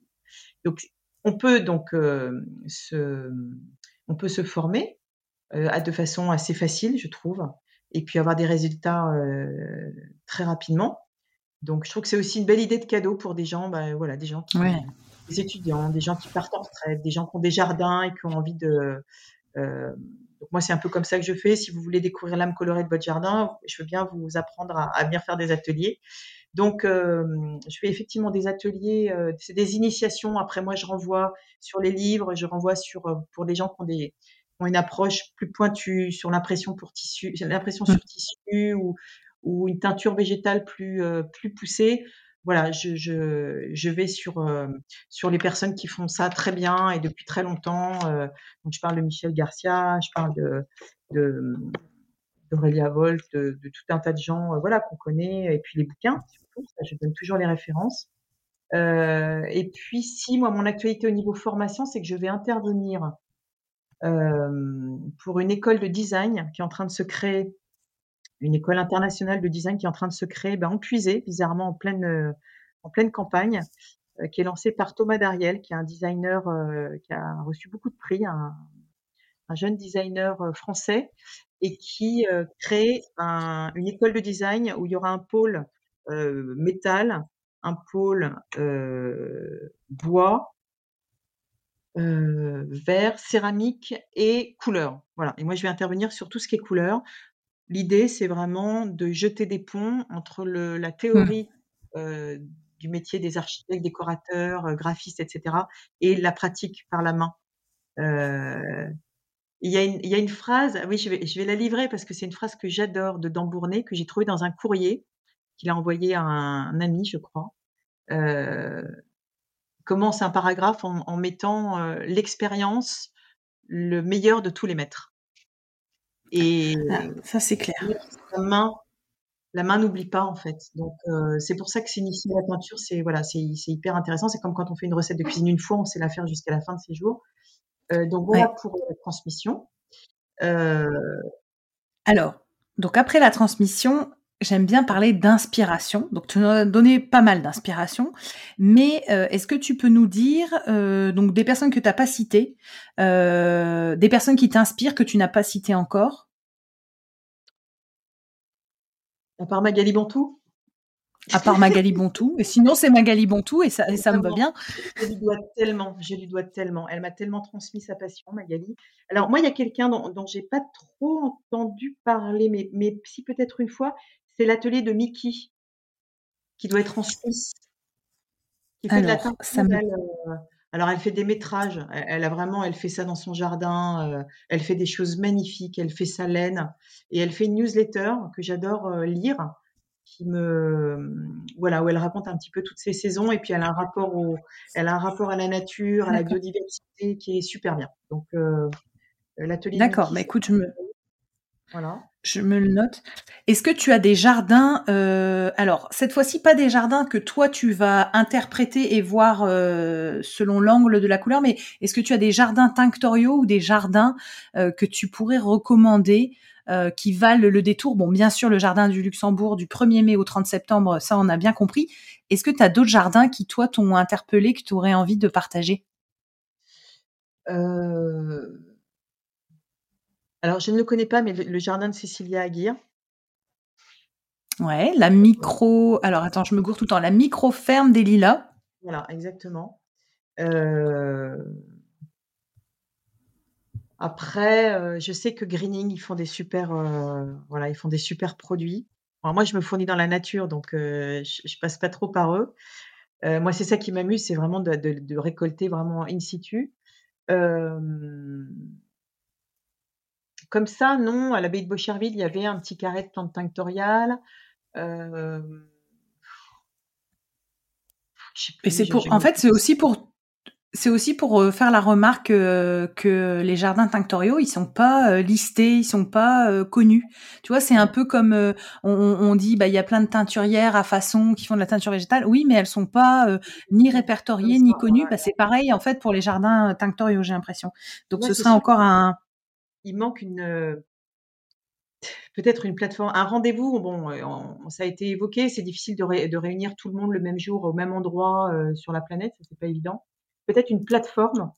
[0.64, 0.80] Donc,
[1.26, 1.90] on peut donc
[2.68, 3.30] se,
[4.08, 4.98] on peut se former
[5.54, 7.46] de façon assez facile, je trouve,
[7.92, 9.12] et puis avoir des résultats
[10.26, 11.00] très rapidement.
[11.64, 13.94] Donc, je trouve que c'est aussi une belle idée de cadeau pour des gens, bah,
[13.96, 14.58] voilà, des gens qui,
[15.28, 18.12] des étudiants, des gens qui partent en retraite, des gens qui ont des jardins et
[18.12, 19.04] qui ont envie de,
[20.40, 21.56] donc moi, c'est un peu comme ça que je fais.
[21.56, 24.86] Si vous voulez découvrir l'âme colorée de votre jardin, je veux bien vous apprendre à,
[24.96, 26.00] à venir faire des ateliers.
[26.54, 30.38] Donc, je fais effectivement des ateliers, c'est des initiations.
[30.38, 33.04] Après, moi, je renvoie sur les livres, je renvoie sur
[33.34, 34.14] pour les gens qui ont des
[34.62, 38.96] ont une approche plus pointue sur l'impression pour tissu, l'impression sur tissu ou,
[39.44, 41.02] ou une teinture végétale plus
[41.34, 42.04] plus poussée
[42.46, 44.68] voilà, je, je, vais sur, euh,
[45.10, 48.06] sur les personnes qui font ça très bien et depuis très longtemps.
[48.08, 48.28] Euh,
[48.64, 50.66] donc, je parle de Michel Garcia, je parle de,
[51.12, 51.56] de
[52.52, 55.86] d'Aurélia Volt, de, tout un tas de gens, euh, voilà, qu'on connaît, et puis les
[55.86, 56.24] bouquins,
[56.84, 58.10] je donne toujours les références.
[58.74, 63.12] Et puis, si moi, mon actualité au niveau formation, c'est que je vais intervenir
[64.02, 67.56] pour une école de design qui est en train de se créer
[68.42, 70.80] une école internationale de design qui est en train de se créer ben, en
[71.26, 72.32] bizarrement en pleine, euh,
[72.84, 73.62] en pleine campagne,
[74.22, 77.70] euh, qui est lancée par Thomas Dariel, qui est un designer euh, qui a reçu
[77.70, 78.56] beaucoup de prix, un,
[79.50, 81.12] un jeune designer français,
[81.62, 82.26] et qui
[82.60, 85.66] crée un, une école de design où il y aura un pôle
[86.08, 87.26] métal,
[87.64, 88.36] un pôle
[89.90, 90.54] bois,
[91.98, 95.02] euh, verre, céramique et couleur.
[95.16, 95.34] Voilà.
[95.38, 97.02] Et moi, je vais intervenir sur tout ce qui est couleur.
[97.70, 100.98] L'idée, c'est vraiment de jeter des ponts entre le, la mmh.
[100.98, 101.50] théorie
[101.96, 102.38] euh,
[102.80, 105.56] du métier des architectes, décorateurs, euh, graphistes, etc.,
[106.02, 107.34] et la pratique par la main.
[108.00, 108.88] Euh,
[109.62, 111.56] il, y a une, il y a une phrase, oui, je vais, je vais la
[111.56, 114.52] livrer parce que c'est une phrase que j'adore de Dambournet, que j'ai trouvée dans un
[114.52, 115.06] courrier
[115.58, 117.54] qu'il a envoyé à un, ami, je crois.
[118.12, 118.84] Euh,
[119.84, 123.12] commence un paragraphe en, en mettant euh, l'expérience,
[123.68, 125.14] le meilleur de tous les maîtres.
[126.32, 127.76] Et ah, ça, c'est clair.
[128.36, 128.74] La main,
[129.54, 130.58] la main n'oublie pas en fait.
[130.76, 134.30] Donc euh, c'est pour ça que s'initier la peinture, c'est voilà, c'est hyper intéressant.
[134.30, 136.28] C'est comme quand on fait une recette de cuisine une fois, on sait la faire
[136.28, 137.22] jusqu'à la fin de ses jours.
[137.92, 139.68] Euh, donc voilà pour la transmission.
[140.44, 140.90] Euh...
[142.06, 142.36] Alors,
[142.78, 144.12] donc après la transmission,
[144.42, 146.08] j'aime bien parler d'inspiration.
[146.12, 148.14] Donc, tu nous as donné pas mal d'inspiration.
[148.58, 151.94] Mais euh, est-ce que tu peux nous dire, euh, donc des personnes que tu n'as
[151.94, 152.56] pas citées,
[153.00, 156.28] euh, des personnes qui t'inspirent que tu n'as pas citées encore?
[159.40, 160.40] À part Magali Bontou?
[161.32, 162.36] À part Magali Bontou.
[162.40, 164.54] Et sinon, c'est Magali Bontou et ça, et ça me va bien.
[164.98, 166.90] Je lui dois tellement, je lui dois tellement.
[166.90, 168.76] Elle m'a tellement transmis sa passion, Magali.
[169.10, 173.00] Alors, moi, il y a quelqu'un dont, dont j'ai pas trop entendu parler, mais, mais
[173.04, 173.96] si peut-être une fois,
[174.40, 175.52] c'est l'atelier de Mickey
[176.58, 177.52] qui doit être en Suisse.
[178.82, 180.36] Qui fait alors, de la teinture, euh,
[180.72, 181.86] alors, elle fait des métrages.
[181.92, 184.10] Elle, a vraiment, elle fait ça dans son jardin.
[184.10, 185.78] Euh, elle fait des choses magnifiques.
[185.78, 186.74] Elle fait sa laine
[187.12, 189.56] et elle fait une newsletter que j'adore euh, lire
[190.06, 191.14] qui me
[191.60, 193.74] voilà où elle raconte un petit peu toutes ces saisons et puis elle a un
[193.74, 194.38] rapport au
[194.74, 198.26] elle a un rapport à la nature à la biodiversité qui est super bien donc
[199.38, 200.74] l'atelier d'accord mais écoute je me
[201.72, 203.02] voilà je me le note.
[203.48, 207.48] Est-ce que tu as des jardins euh, Alors cette fois-ci pas des jardins que toi
[207.48, 212.14] tu vas interpréter et voir euh, selon l'angle de la couleur, mais est-ce que tu
[212.14, 214.16] as des jardins tinctoriaux ou des jardins
[214.58, 216.34] euh, que tu pourrais recommander
[216.70, 217.96] euh, qui valent le détour?
[217.96, 221.30] Bon, bien sûr, le jardin du Luxembourg du 1er mai au 30 septembre, ça, on
[221.30, 221.88] a bien compris.
[222.30, 225.28] Est-ce que tu as d'autres jardins qui, toi, t'ont interpellé, que tu aurais envie de
[225.28, 225.84] partager?
[227.50, 228.69] Euh...
[230.42, 232.76] Alors, je ne le connais pas, mais le, jardin de Cécilia Aguirre.
[234.60, 236.00] Ouais, la micro.
[236.04, 237.00] Alors, attends, je me gourre tout le temps.
[237.00, 238.50] La micro-ferme des Lilas.
[238.84, 239.82] Voilà, exactement.
[240.40, 241.38] Euh...
[244.00, 247.98] Après, euh, je sais que Greening, ils font des super, euh, voilà, ils font des
[247.98, 248.88] super produits.
[249.24, 252.08] Alors moi, je me fournis dans la nature, donc euh, je, je, passe pas trop
[252.08, 252.56] par eux.
[253.24, 256.74] moi, c'est ça qui m'amuse, c'est vraiment de, de, de, récolter vraiment in situ.
[260.50, 263.34] Comme ça, non, à l'abbaye de Beaucherville, il y avait un petit carré de plantes
[263.34, 264.18] tinctoriales.
[268.64, 270.10] Et c'est pour, en fait, c'est aussi pour
[270.72, 275.10] c'est aussi pour euh, faire la remarque euh, que les jardins tinctoriaux, ils sont pas
[275.10, 277.06] euh, listés, ils sont pas connus.
[277.44, 278.34] Tu vois, c'est un peu comme
[278.84, 281.60] on, on, dit, bah il y a plein de teinturières à façon qui font de
[281.60, 282.26] la teinture végétale.
[282.26, 283.40] Oui, mais elles sont pas
[283.72, 285.08] ni répertoriées ni connues.
[285.10, 287.72] Bah, c'est pareil en fait pour les jardins tinctoriaux, j'ai l'impression.
[288.10, 289.16] Donc ce sera encore un.
[289.84, 290.82] Il manque une
[292.36, 293.80] peut-être une plateforme, un rendez-vous.
[293.80, 294.10] Bon,
[294.70, 295.50] ça a été évoqué.
[295.50, 298.92] C'est difficile de, de, réunir tout le monde le même jour au même endroit sur
[298.92, 299.34] la planète.
[299.38, 300.04] Ça c'est pas évident
[300.50, 301.52] peut-être une plateforme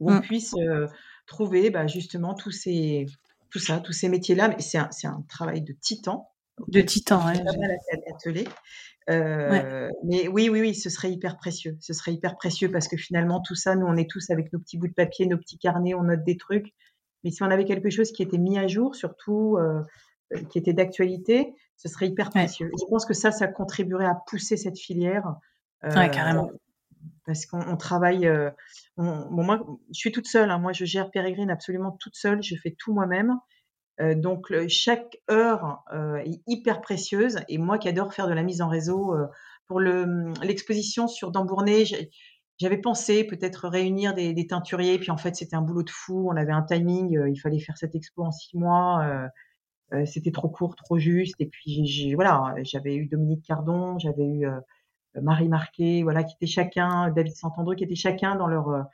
[0.00, 0.22] où on mmh.
[0.22, 0.86] puisse euh,
[1.26, 3.06] trouver bah, justement tous ces,
[3.50, 4.48] tout ça, tous ces métiers-là.
[4.48, 6.28] Mais c'est un, un, travail de titan.
[6.68, 7.38] De titan, oui.
[9.08, 11.76] Euh, Mais oui, oui, oui, ce serait hyper précieux.
[11.80, 14.58] Ce serait hyper précieux parce que finalement, tout ça, nous, on est tous avec nos
[14.58, 16.74] petits bouts de papier, nos petits carnets, on note des trucs.
[17.24, 19.82] Mais si on avait quelque chose qui était mis à jour, surtout, euh,
[20.50, 22.70] qui était d'actualité, ce serait hyper précieux.
[22.78, 25.34] Je pense que ça, ça contribuerait à pousser cette filière.
[25.82, 26.50] ouais, carrément.
[27.24, 28.30] Parce qu'on travaille.
[28.96, 30.50] bon, moi, je suis toute seule.
[30.50, 30.58] Hein.
[30.58, 32.42] moi, je gère Pérégrine absolument toute seule.
[32.42, 33.38] Je fais tout moi-même.
[34.16, 35.82] donc, chaque heure
[36.24, 37.38] est hyper précieuse.
[37.48, 39.14] Et moi qui adore faire de la mise en réseau,
[39.70, 41.84] pour l'exposition sur Dambournay,
[42.60, 46.28] j'avais pensé peut-être réunir des, des, teinturiers, puis en fait c'était un boulot de fou.
[46.30, 49.02] On avait un timing, euh, il fallait faire cette expo en six mois.
[49.02, 49.28] Euh,
[49.94, 51.36] euh c'était trop court, trop juste.
[51.40, 54.46] Et puis j'ai, voilà, j'avais eu Dominique Cardon, j'avais eu
[55.20, 58.84] Marie Marquet, voilà, qui étaient chacun, David Santandreux, qui étaient chacun dans leur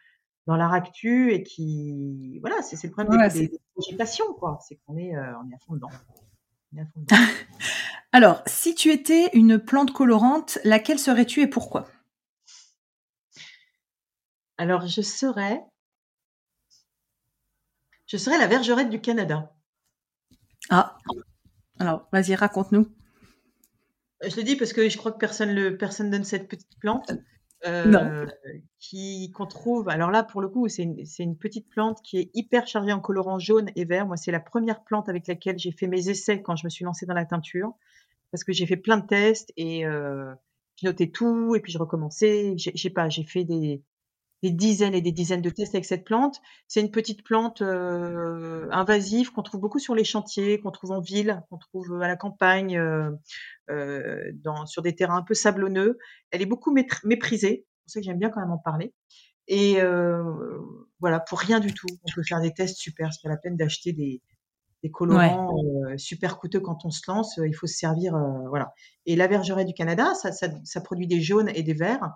[0.46, 4.60] dans leur actu et qui, voilà, c'est, le problème des, des, passions, quoi.
[4.60, 5.90] C'est qu'on est, on est à fond dedans.
[6.72, 7.16] On est à fond dedans.
[8.12, 11.88] Alors, si tu étais une plante colorante, laquelle serais-tu et pourquoi?
[14.58, 15.62] Alors, je serais
[18.06, 19.52] je serais la vergerette du Canada.
[20.70, 20.96] Ah.
[21.78, 22.88] Alors, vas-y, raconte-nous.
[24.22, 27.12] Je le dis parce que je crois que personne le personne donne cette petite plante.
[27.64, 28.26] Euh,
[28.78, 29.88] qui qu'on trouve.
[29.88, 33.00] Alors là, pour le coup, c'est une, une, petite plante qui est hyper chargée en
[33.00, 34.06] colorant jaune et vert.
[34.06, 36.84] Moi, c'est la première plante avec laquelle j'ai fait mes essais quand je me suis
[36.84, 37.72] lancée dans la teinture,
[38.30, 40.32] parce que j'ai fait plein de tests et euh,
[40.76, 42.54] je notais tout et puis je recommençais.
[42.56, 43.82] J'ai pas, j'ai fait des
[44.42, 46.40] des dizaines et des dizaines de tests avec cette plante.
[46.68, 51.00] C'est une petite plante euh, invasive qu'on trouve beaucoup sur les chantiers, qu'on trouve en
[51.00, 53.10] ville, qu'on trouve à la campagne, euh,
[53.70, 54.32] euh,
[54.66, 55.98] sur des terrains un peu sablonneux.
[56.30, 56.74] Elle est beaucoup
[57.04, 57.66] méprisée.
[57.66, 58.92] C'est pour ça que j'aime bien quand même en parler.
[59.48, 59.78] Et
[61.00, 61.86] voilà, pour rien du tout.
[62.04, 63.12] On peut faire des tests super.
[63.12, 64.20] C'est pas la peine d'acheter des,
[64.86, 65.56] des colorants
[65.86, 67.38] euh, super coûteux quand on se lance.
[67.38, 68.72] Euh, il faut se servir, euh, voilà.
[69.04, 72.10] Et la vergeraie du Canada, ça, ça, ça, produit des jaunes et des verts.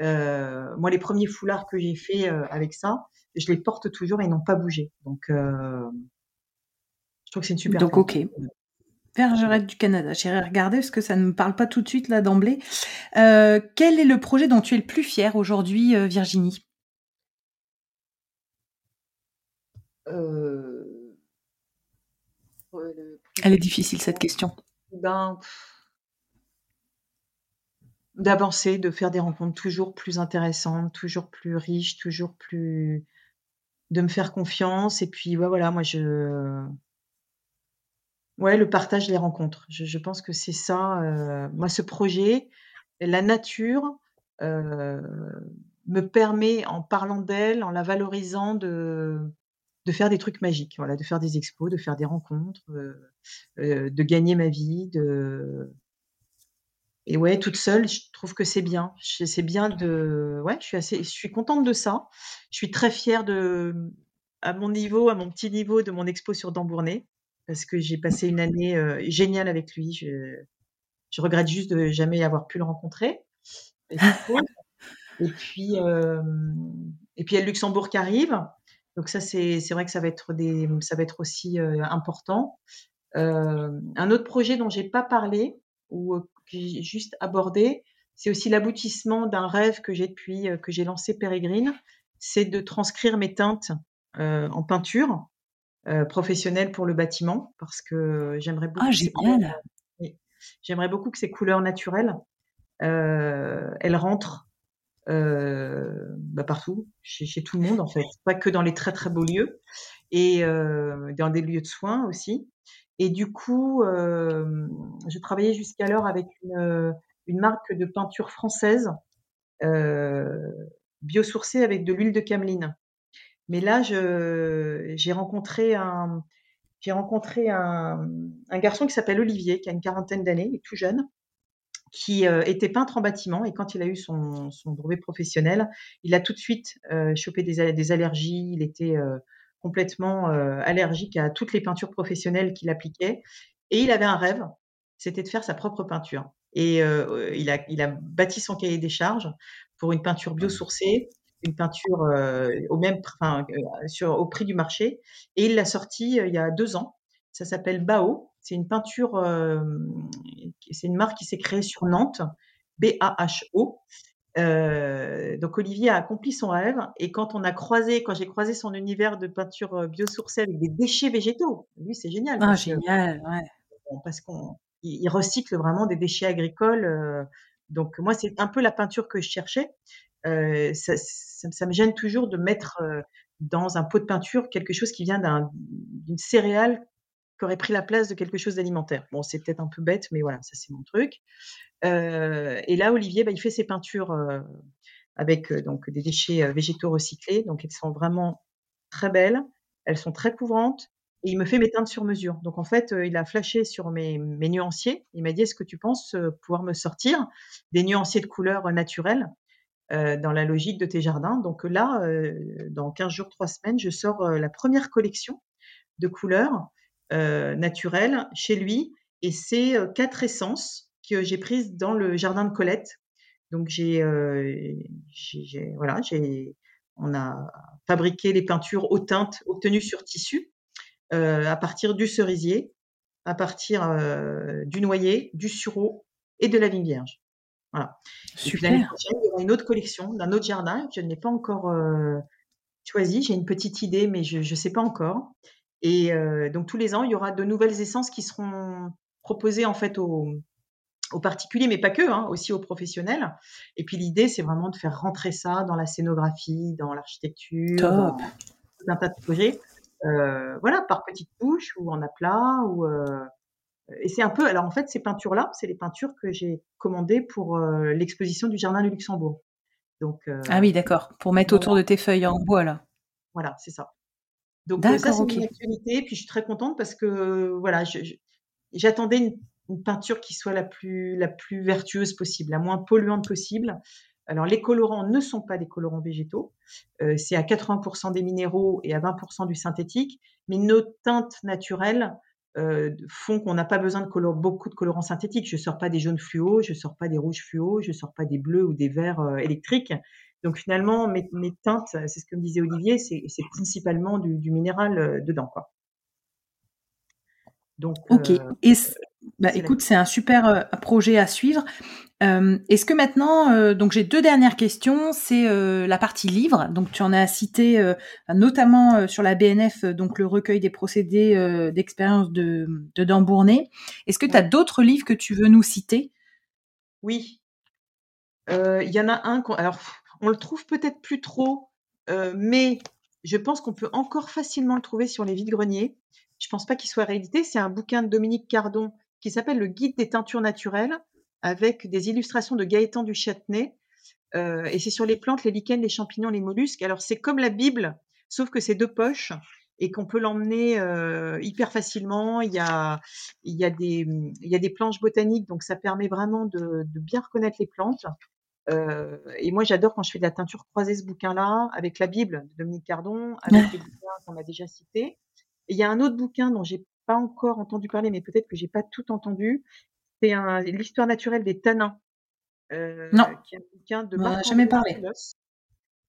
[0.00, 3.06] moi, les premiers foulards que j'ai fait avec ça,
[3.36, 4.90] je les porte toujours et ils n'ont pas bougé.
[5.04, 5.90] Donc, je
[7.30, 7.80] trouve que c'est une super.
[7.80, 8.18] Donc, ok.
[9.16, 10.12] Vergerette du Canada.
[10.12, 12.60] J'irai regarder parce que ça ne me parle pas tout de suite là d'emblée.
[13.14, 16.64] quel est le projet dont tu es le plus fier aujourd'hui, Virginie?
[20.10, 20.69] Euh,
[23.42, 24.54] elle est difficile cette question.
[24.92, 25.38] Ben,
[28.14, 33.06] d'avancer, de faire des rencontres toujours plus intéressantes, toujours plus riches, toujours plus
[33.90, 36.64] de me faire confiance et puis voilà, moi je
[38.38, 39.66] ouais le partage les rencontres.
[39.68, 41.00] Je, pense que c'est ça.
[41.02, 42.48] Euh, moi ce projet,
[43.00, 43.98] la nature
[44.42, 45.00] euh,
[45.86, 49.32] me permet en parlant d'elle, en la valorisant de
[49.86, 52.94] de faire des trucs magiques, voilà, de faire des expos, de faire des rencontres, euh,
[53.58, 55.72] euh, de gagner ma vie, de
[57.06, 58.92] et ouais, toute seule, je trouve que c'est bien.
[59.00, 62.08] C'est bien de, ouais, je suis assez, je suis contente de ça.
[62.50, 63.74] Je suis très fière de,
[64.42, 67.06] à mon niveau, à mon petit niveau, de mon expo sur Dambournay,
[67.46, 69.92] parce que j'ai passé une année euh, géniale avec lui.
[69.92, 70.36] Je,
[71.10, 73.20] je, regrette juste de jamais avoir pu le rencontrer.
[73.88, 75.74] Et, puis,
[77.16, 78.38] et puis il y a le Luxembourg qui arrive.
[78.96, 82.58] Donc ça, c'est vrai que ça va être, des, ça va être aussi euh, important.
[83.16, 85.56] Euh, un autre projet dont j'ai pas parlé
[85.90, 87.84] ou euh, que j'ai juste abordé,
[88.16, 91.72] c'est aussi l'aboutissement d'un rêve que j'ai depuis que j'ai lancé Pérégrine,
[92.18, 93.72] c'est de transcrire mes teintes
[94.18, 95.28] en peinture
[96.10, 98.86] professionnelle pour le bâtiment parce que j'aimerais beaucoup.
[98.86, 99.54] Ah,
[100.60, 102.14] J'aimerais beaucoup que ces couleurs naturelles,
[102.80, 104.49] elles rentrent
[105.08, 109.10] euh, bah partout, chez, tout le monde en fait, pas que dans les très très
[109.10, 109.60] beaux lieux
[110.10, 112.48] et euh, dans des lieux de soins aussi.
[112.98, 114.68] Et du coup, euh,
[115.08, 116.94] je travaillais jusqu'alors avec une,
[117.28, 118.90] marque de peinture française
[119.62, 120.52] euh,
[121.00, 122.76] biosourcée avec de l'huile de cameline.
[123.48, 126.24] Mais là, j'ai rencontré un
[126.88, 128.08] rencontré un,
[128.54, 131.08] garçon qui s'appelle Olivier, qui a une quarantaine d'années, tout jeune,
[131.92, 135.68] qui euh, était peintre en bâtiment et quand il a eu son, son brevet professionnel,
[136.04, 139.18] il a tout de suite euh, chopé des, des, allergies, il était euh,
[139.60, 143.22] complètement allergique à toutes les peintures professionnelles qu'il appliquait
[143.70, 144.42] et il avait un rêve,
[144.96, 146.30] c'était de faire sa propre peinture.
[146.54, 149.28] Et il, a, il a bâti son cahier des charges
[149.76, 151.10] pour une peinture biosourcée,
[151.42, 151.98] une peinture
[152.70, 153.46] au même, enfin,
[153.86, 155.02] sur, au prix du marché
[155.36, 156.96] et il l'a sorti il y a deux ans.
[157.30, 159.60] Ça s'appelle Bao c'est une peinture, euh,
[160.70, 162.22] c'est une marque qui s'est créée sur Nantes,
[162.78, 163.80] B-A-H-O.
[164.38, 168.54] Euh, donc Olivier a accompli son rêve et quand on a croisé, quand j'ai croisé
[168.54, 172.38] son univers de peinture euh, biosourcée avec des déchets végétaux, lui c'est génial.
[172.40, 173.98] Ah génial, ouais.
[174.04, 177.28] Parce qu'on il recycle vraiment des déchets agricoles.
[177.70, 179.74] donc moi c'est un peu la peinture que je cherchais.
[180.24, 182.80] Ça, ça, ça, me gêne toujours de mettre
[183.40, 186.86] dans un pot de peinture quelque chose qui vient d'une céréale
[187.40, 189.06] qui aurait pris la place de quelque chose d'alimentaire.
[189.12, 191.22] Bon, c'est peut-être un peu bête, mais voilà, ça c'est mon truc.
[191.86, 194.40] Euh, et là, Olivier, bah, il fait ses peintures euh,
[195.16, 197.42] avec euh, donc des déchets végétaux recyclés.
[197.44, 198.42] Donc, elles sont vraiment
[198.90, 199.42] très belles.
[199.86, 200.88] Elles sont très couvrantes.
[201.24, 202.34] Et il me fait mes teintes sur mesure.
[202.42, 205.06] Donc, en fait, il a flashé sur mes, mes nuanciers.
[205.14, 207.26] Il m'a dit, est-ce que tu penses pouvoir me sortir
[207.72, 209.26] des nuanciers de couleurs naturelles
[209.90, 211.36] dans la logique de tes jardins?
[211.36, 212.02] Donc là,
[212.70, 215.42] dans 15 jours, 3 semaines, je sors la première collection
[215.98, 216.70] de couleurs
[217.10, 218.94] naturelles chez lui.
[219.22, 223.00] Et c'est quatre essences que j'ai prise dans le jardin de Colette.
[223.50, 224.74] Donc j'ai, euh,
[225.74, 226.56] voilà, j'ai,
[226.96, 227.50] on a
[227.86, 230.52] fabriqué les peintures aux teintes obtenues sur tissu
[231.12, 232.72] euh, à partir du cerisier,
[233.24, 236.06] à partir euh, du noyer, du sureau
[236.38, 237.20] et de la vigne vierge.
[237.72, 237.98] Voilà.
[238.36, 238.72] Super.
[238.72, 241.72] il y aura une autre collection d'un autre jardin que je n'ai pas encore
[242.84, 243.22] choisi.
[243.22, 245.32] J'ai une petite idée, mais je ne sais pas encore.
[245.82, 246.12] Et
[246.52, 249.98] donc tous les ans, il y aura de nouvelles essences qui seront proposées en fait
[249.98, 250.28] aux,
[251.12, 253.34] aux particuliers, mais pas que, hein, aussi aux professionnels.
[253.76, 258.16] Et puis l'idée, c'est vraiment de faire rentrer ça dans la scénographie, dans l'architecture, dans
[258.16, 259.60] tout un tas de projets.
[260.04, 262.62] Euh, voilà, par petites touches ou en aplat.
[262.66, 263.24] Ou, euh,
[264.00, 264.46] et c'est un peu.
[264.46, 268.56] Alors en fait, ces peintures-là, c'est les peintures que j'ai commandées pour euh, l'exposition du
[268.56, 269.40] Jardin du Luxembourg.
[270.00, 271.12] Donc, ah oui, d'accord.
[271.18, 272.86] Pour mettre autour de tes feuilles en bois, là.
[273.34, 273.92] Voilà, c'est ça.
[274.66, 276.02] Donc ça, c'est une actualité.
[276.02, 277.84] Puis je suis très contente parce que voilà,
[278.72, 279.36] j'attendais une
[279.70, 283.80] une peinture qui soit la plus, la plus vertueuse possible, la moins polluante possible.
[284.26, 286.52] Alors, les colorants ne sont pas des colorants végétaux.
[287.02, 290.20] Euh, c'est à 80% des minéraux et à 20% du synthétique.
[290.48, 292.16] Mais nos teintes naturelles
[292.56, 295.48] euh, font qu'on n'a pas besoin de beaucoup de colorants synthétiques.
[295.48, 297.88] Je ne sors pas des jaunes fluo, je ne sors pas des rouges fluo, je
[297.88, 299.92] ne sors pas des bleus ou des verts euh, électriques.
[300.42, 301.28] Donc, finalement, mes,
[301.62, 305.46] teintes, c'est ce que me disait Olivier, c'est principalement du, du minéral dedans.
[305.46, 305.70] Quoi.
[307.80, 308.30] Donc, ok.
[308.62, 308.74] Et
[309.38, 311.64] bah, écoute, c'est un super euh, projet à suivre.
[312.22, 315.46] Euh, est-ce que maintenant, euh, donc j'ai deux dernières questions, c'est
[315.86, 316.68] la partie livre.
[316.70, 317.94] Donc tu en as cité
[318.28, 323.70] notamment sur la BNF, donc le recueil des procédés d'expérience de, de Dambournay.
[324.06, 326.12] Est-ce que tu as d'autres livres que tu veux nous citer?
[327.02, 327.40] Oui.
[328.50, 329.78] Il y en a un, alors
[330.20, 331.70] on le trouve peut-être plus trop,
[332.08, 332.78] mais
[333.24, 335.96] je pense qu'on peut encore facilement le trouver sur les vides-greniers.
[336.38, 337.44] Je pense pas qu'il soit réédité.
[337.44, 340.98] C'est un bouquin de Dominique Cardon qui s'appelle Le Guide des teintures naturelles,
[341.42, 343.74] avec des illustrations de Gaëtan du Châtenay.
[344.34, 346.82] Euh, et c'est sur les plantes, les lichens, les champignons, les mollusques.
[346.82, 347.98] Alors c'est comme la Bible,
[348.28, 349.32] sauf que c'est deux poches
[349.78, 352.40] et qu'on peut l'emmener euh, hyper facilement.
[352.40, 353.00] Il y, a,
[353.44, 357.66] des, il y a des planches botaniques, donc ça permet vraiment de bien reconnaître les
[357.66, 358.06] plantes.
[358.68, 362.06] Euh, et moi, j'adore quand je fais de la teinture croisée ce bouquin-là avec la
[362.06, 365.18] Bible de Dominique Cardon, avec les bouquins qu'on a déjà cités.
[365.68, 368.56] Il y a un autre bouquin dont j'ai pas encore entendu parler, mais peut-être que
[368.56, 369.64] j'ai pas tout entendu.
[370.22, 370.34] C'est
[370.66, 371.98] l'histoire naturelle des tanins.
[372.72, 373.24] Euh, non.
[373.44, 375.00] Qui est un bouquin de Marc jamais parlé.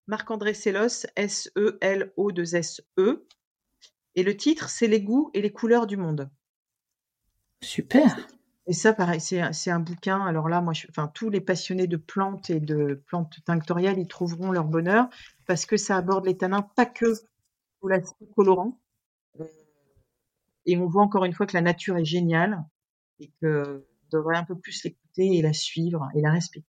[0.08, 2.86] Marc-André Sellos, S-E-L-O-2-S-E.
[4.16, 6.30] Et le titre, c'est Les goûts et les couleurs du monde.
[7.64, 8.28] Super.
[8.72, 10.26] Et ça, pareil, c'est un bouquin.
[10.26, 14.50] Alors là, moi, enfin, tous les passionnés de plantes et de plantes tinctoriales, ils trouveront
[14.54, 15.10] leur bonheur
[15.46, 18.80] parce que ça aborde les tanins pas que sous l'aspect colorant,
[20.66, 22.64] et on voit encore une fois que la nature est géniale
[23.20, 26.66] et que on devrait un peu plus l'écouter et la suivre et la respecter.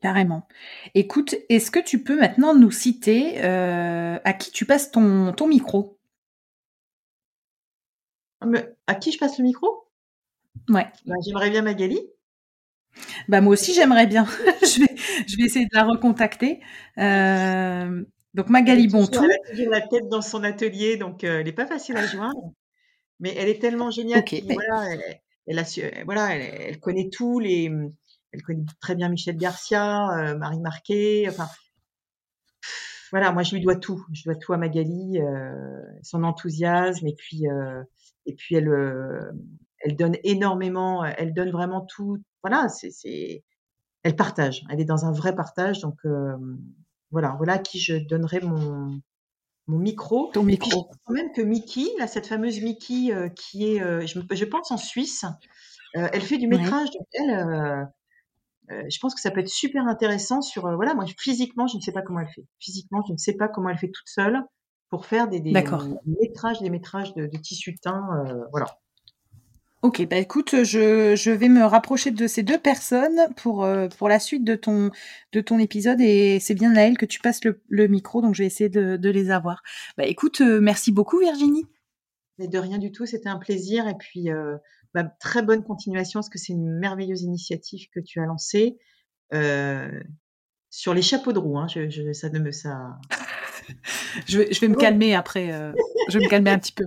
[0.00, 0.46] Carrément.
[0.94, 5.48] Écoute, est-ce que tu peux maintenant nous citer euh, à qui tu passes ton, ton
[5.48, 5.98] micro?
[8.40, 8.46] Ah,
[8.86, 9.81] À qui je passe le micro?
[10.68, 10.86] Ouais.
[11.06, 12.00] Bah, j'aimerais bien Magali.
[13.28, 14.24] Bah moi aussi j'aimerais bien.
[14.62, 14.96] je, vais,
[15.26, 16.60] je vais essayer de la recontacter.
[16.98, 19.24] Euh, donc Magali Bontou.
[19.24, 22.06] Elle a toujours la tête dans son atelier, donc euh, elle n'est pas facile à
[22.06, 22.52] joindre.
[23.20, 24.24] Mais elle est tellement géniale.
[24.44, 24.94] voilà,
[25.46, 25.64] elle, a
[26.04, 27.70] voilà, elle, connaît tous les.
[28.32, 31.26] Elle connaît très bien Michel Garcia, euh, Marie Marquet.
[31.28, 31.48] Enfin,
[33.10, 34.04] voilà, moi je lui dois tout.
[34.12, 35.18] Je dois tout à Magali,
[36.02, 37.44] son enthousiasme et puis
[38.26, 38.68] et puis elle
[39.82, 41.04] elle donne énormément.
[41.04, 42.18] Elle donne vraiment tout.
[42.42, 43.44] Voilà, c'est
[44.02, 44.64] elle partage.
[44.70, 45.96] Elle est dans un vrai partage, donc
[47.10, 49.00] voilà, voilà à qui je donnerai mon,
[49.66, 50.30] mon micro.
[50.32, 50.88] Ton micro.
[51.04, 54.76] quand même que Mickey, là, cette fameuse Mickey euh, qui est, euh, je, pense en
[54.76, 55.24] Suisse,
[55.94, 56.90] elle fait du métrage.
[56.90, 57.88] Donc elle,
[58.68, 61.92] je pense que ça peut être super intéressant sur, voilà, moi physiquement, je ne sais
[61.92, 62.46] pas comment elle fait.
[62.58, 64.42] Physiquement, je ne sais pas comment elle fait toute seule
[64.88, 68.66] pour faire des, des, métrages, des métrages de, de tissu teint, voilà.
[69.82, 74.08] Ok, bah écoute, je, je vais me rapprocher de ces deux personnes pour, euh, pour
[74.08, 74.90] la suite de ton,
[75.32, 78.44] de ton épisode et c'est bien Naël que tu passes le, le micro, donc je
[78.44, 79.62] vais essayer de, de les avoir.
[79.98, 81.66] Bah écoute, euh, merci beaucoup Virginie.
[82.38, 83.86] Mais de rien du tout, c'était un plaisir.
[83.88, 84.56] Et puis, euh,
[84.94, 88.78] bah, très bonne continuation, parce que c'est une merveilleuse initiative que tu as lancée.
[89.34, 90.00] Euh,
[90.70, 92.98] sur les chapeaux de roue, hein, je, ça ne me ça.
[94.26, 95.52] je, vais, je vais me calmer après.
[95.52, 95.72] Euh,
[96.08, 96.86] je vais me calmer un petit peu.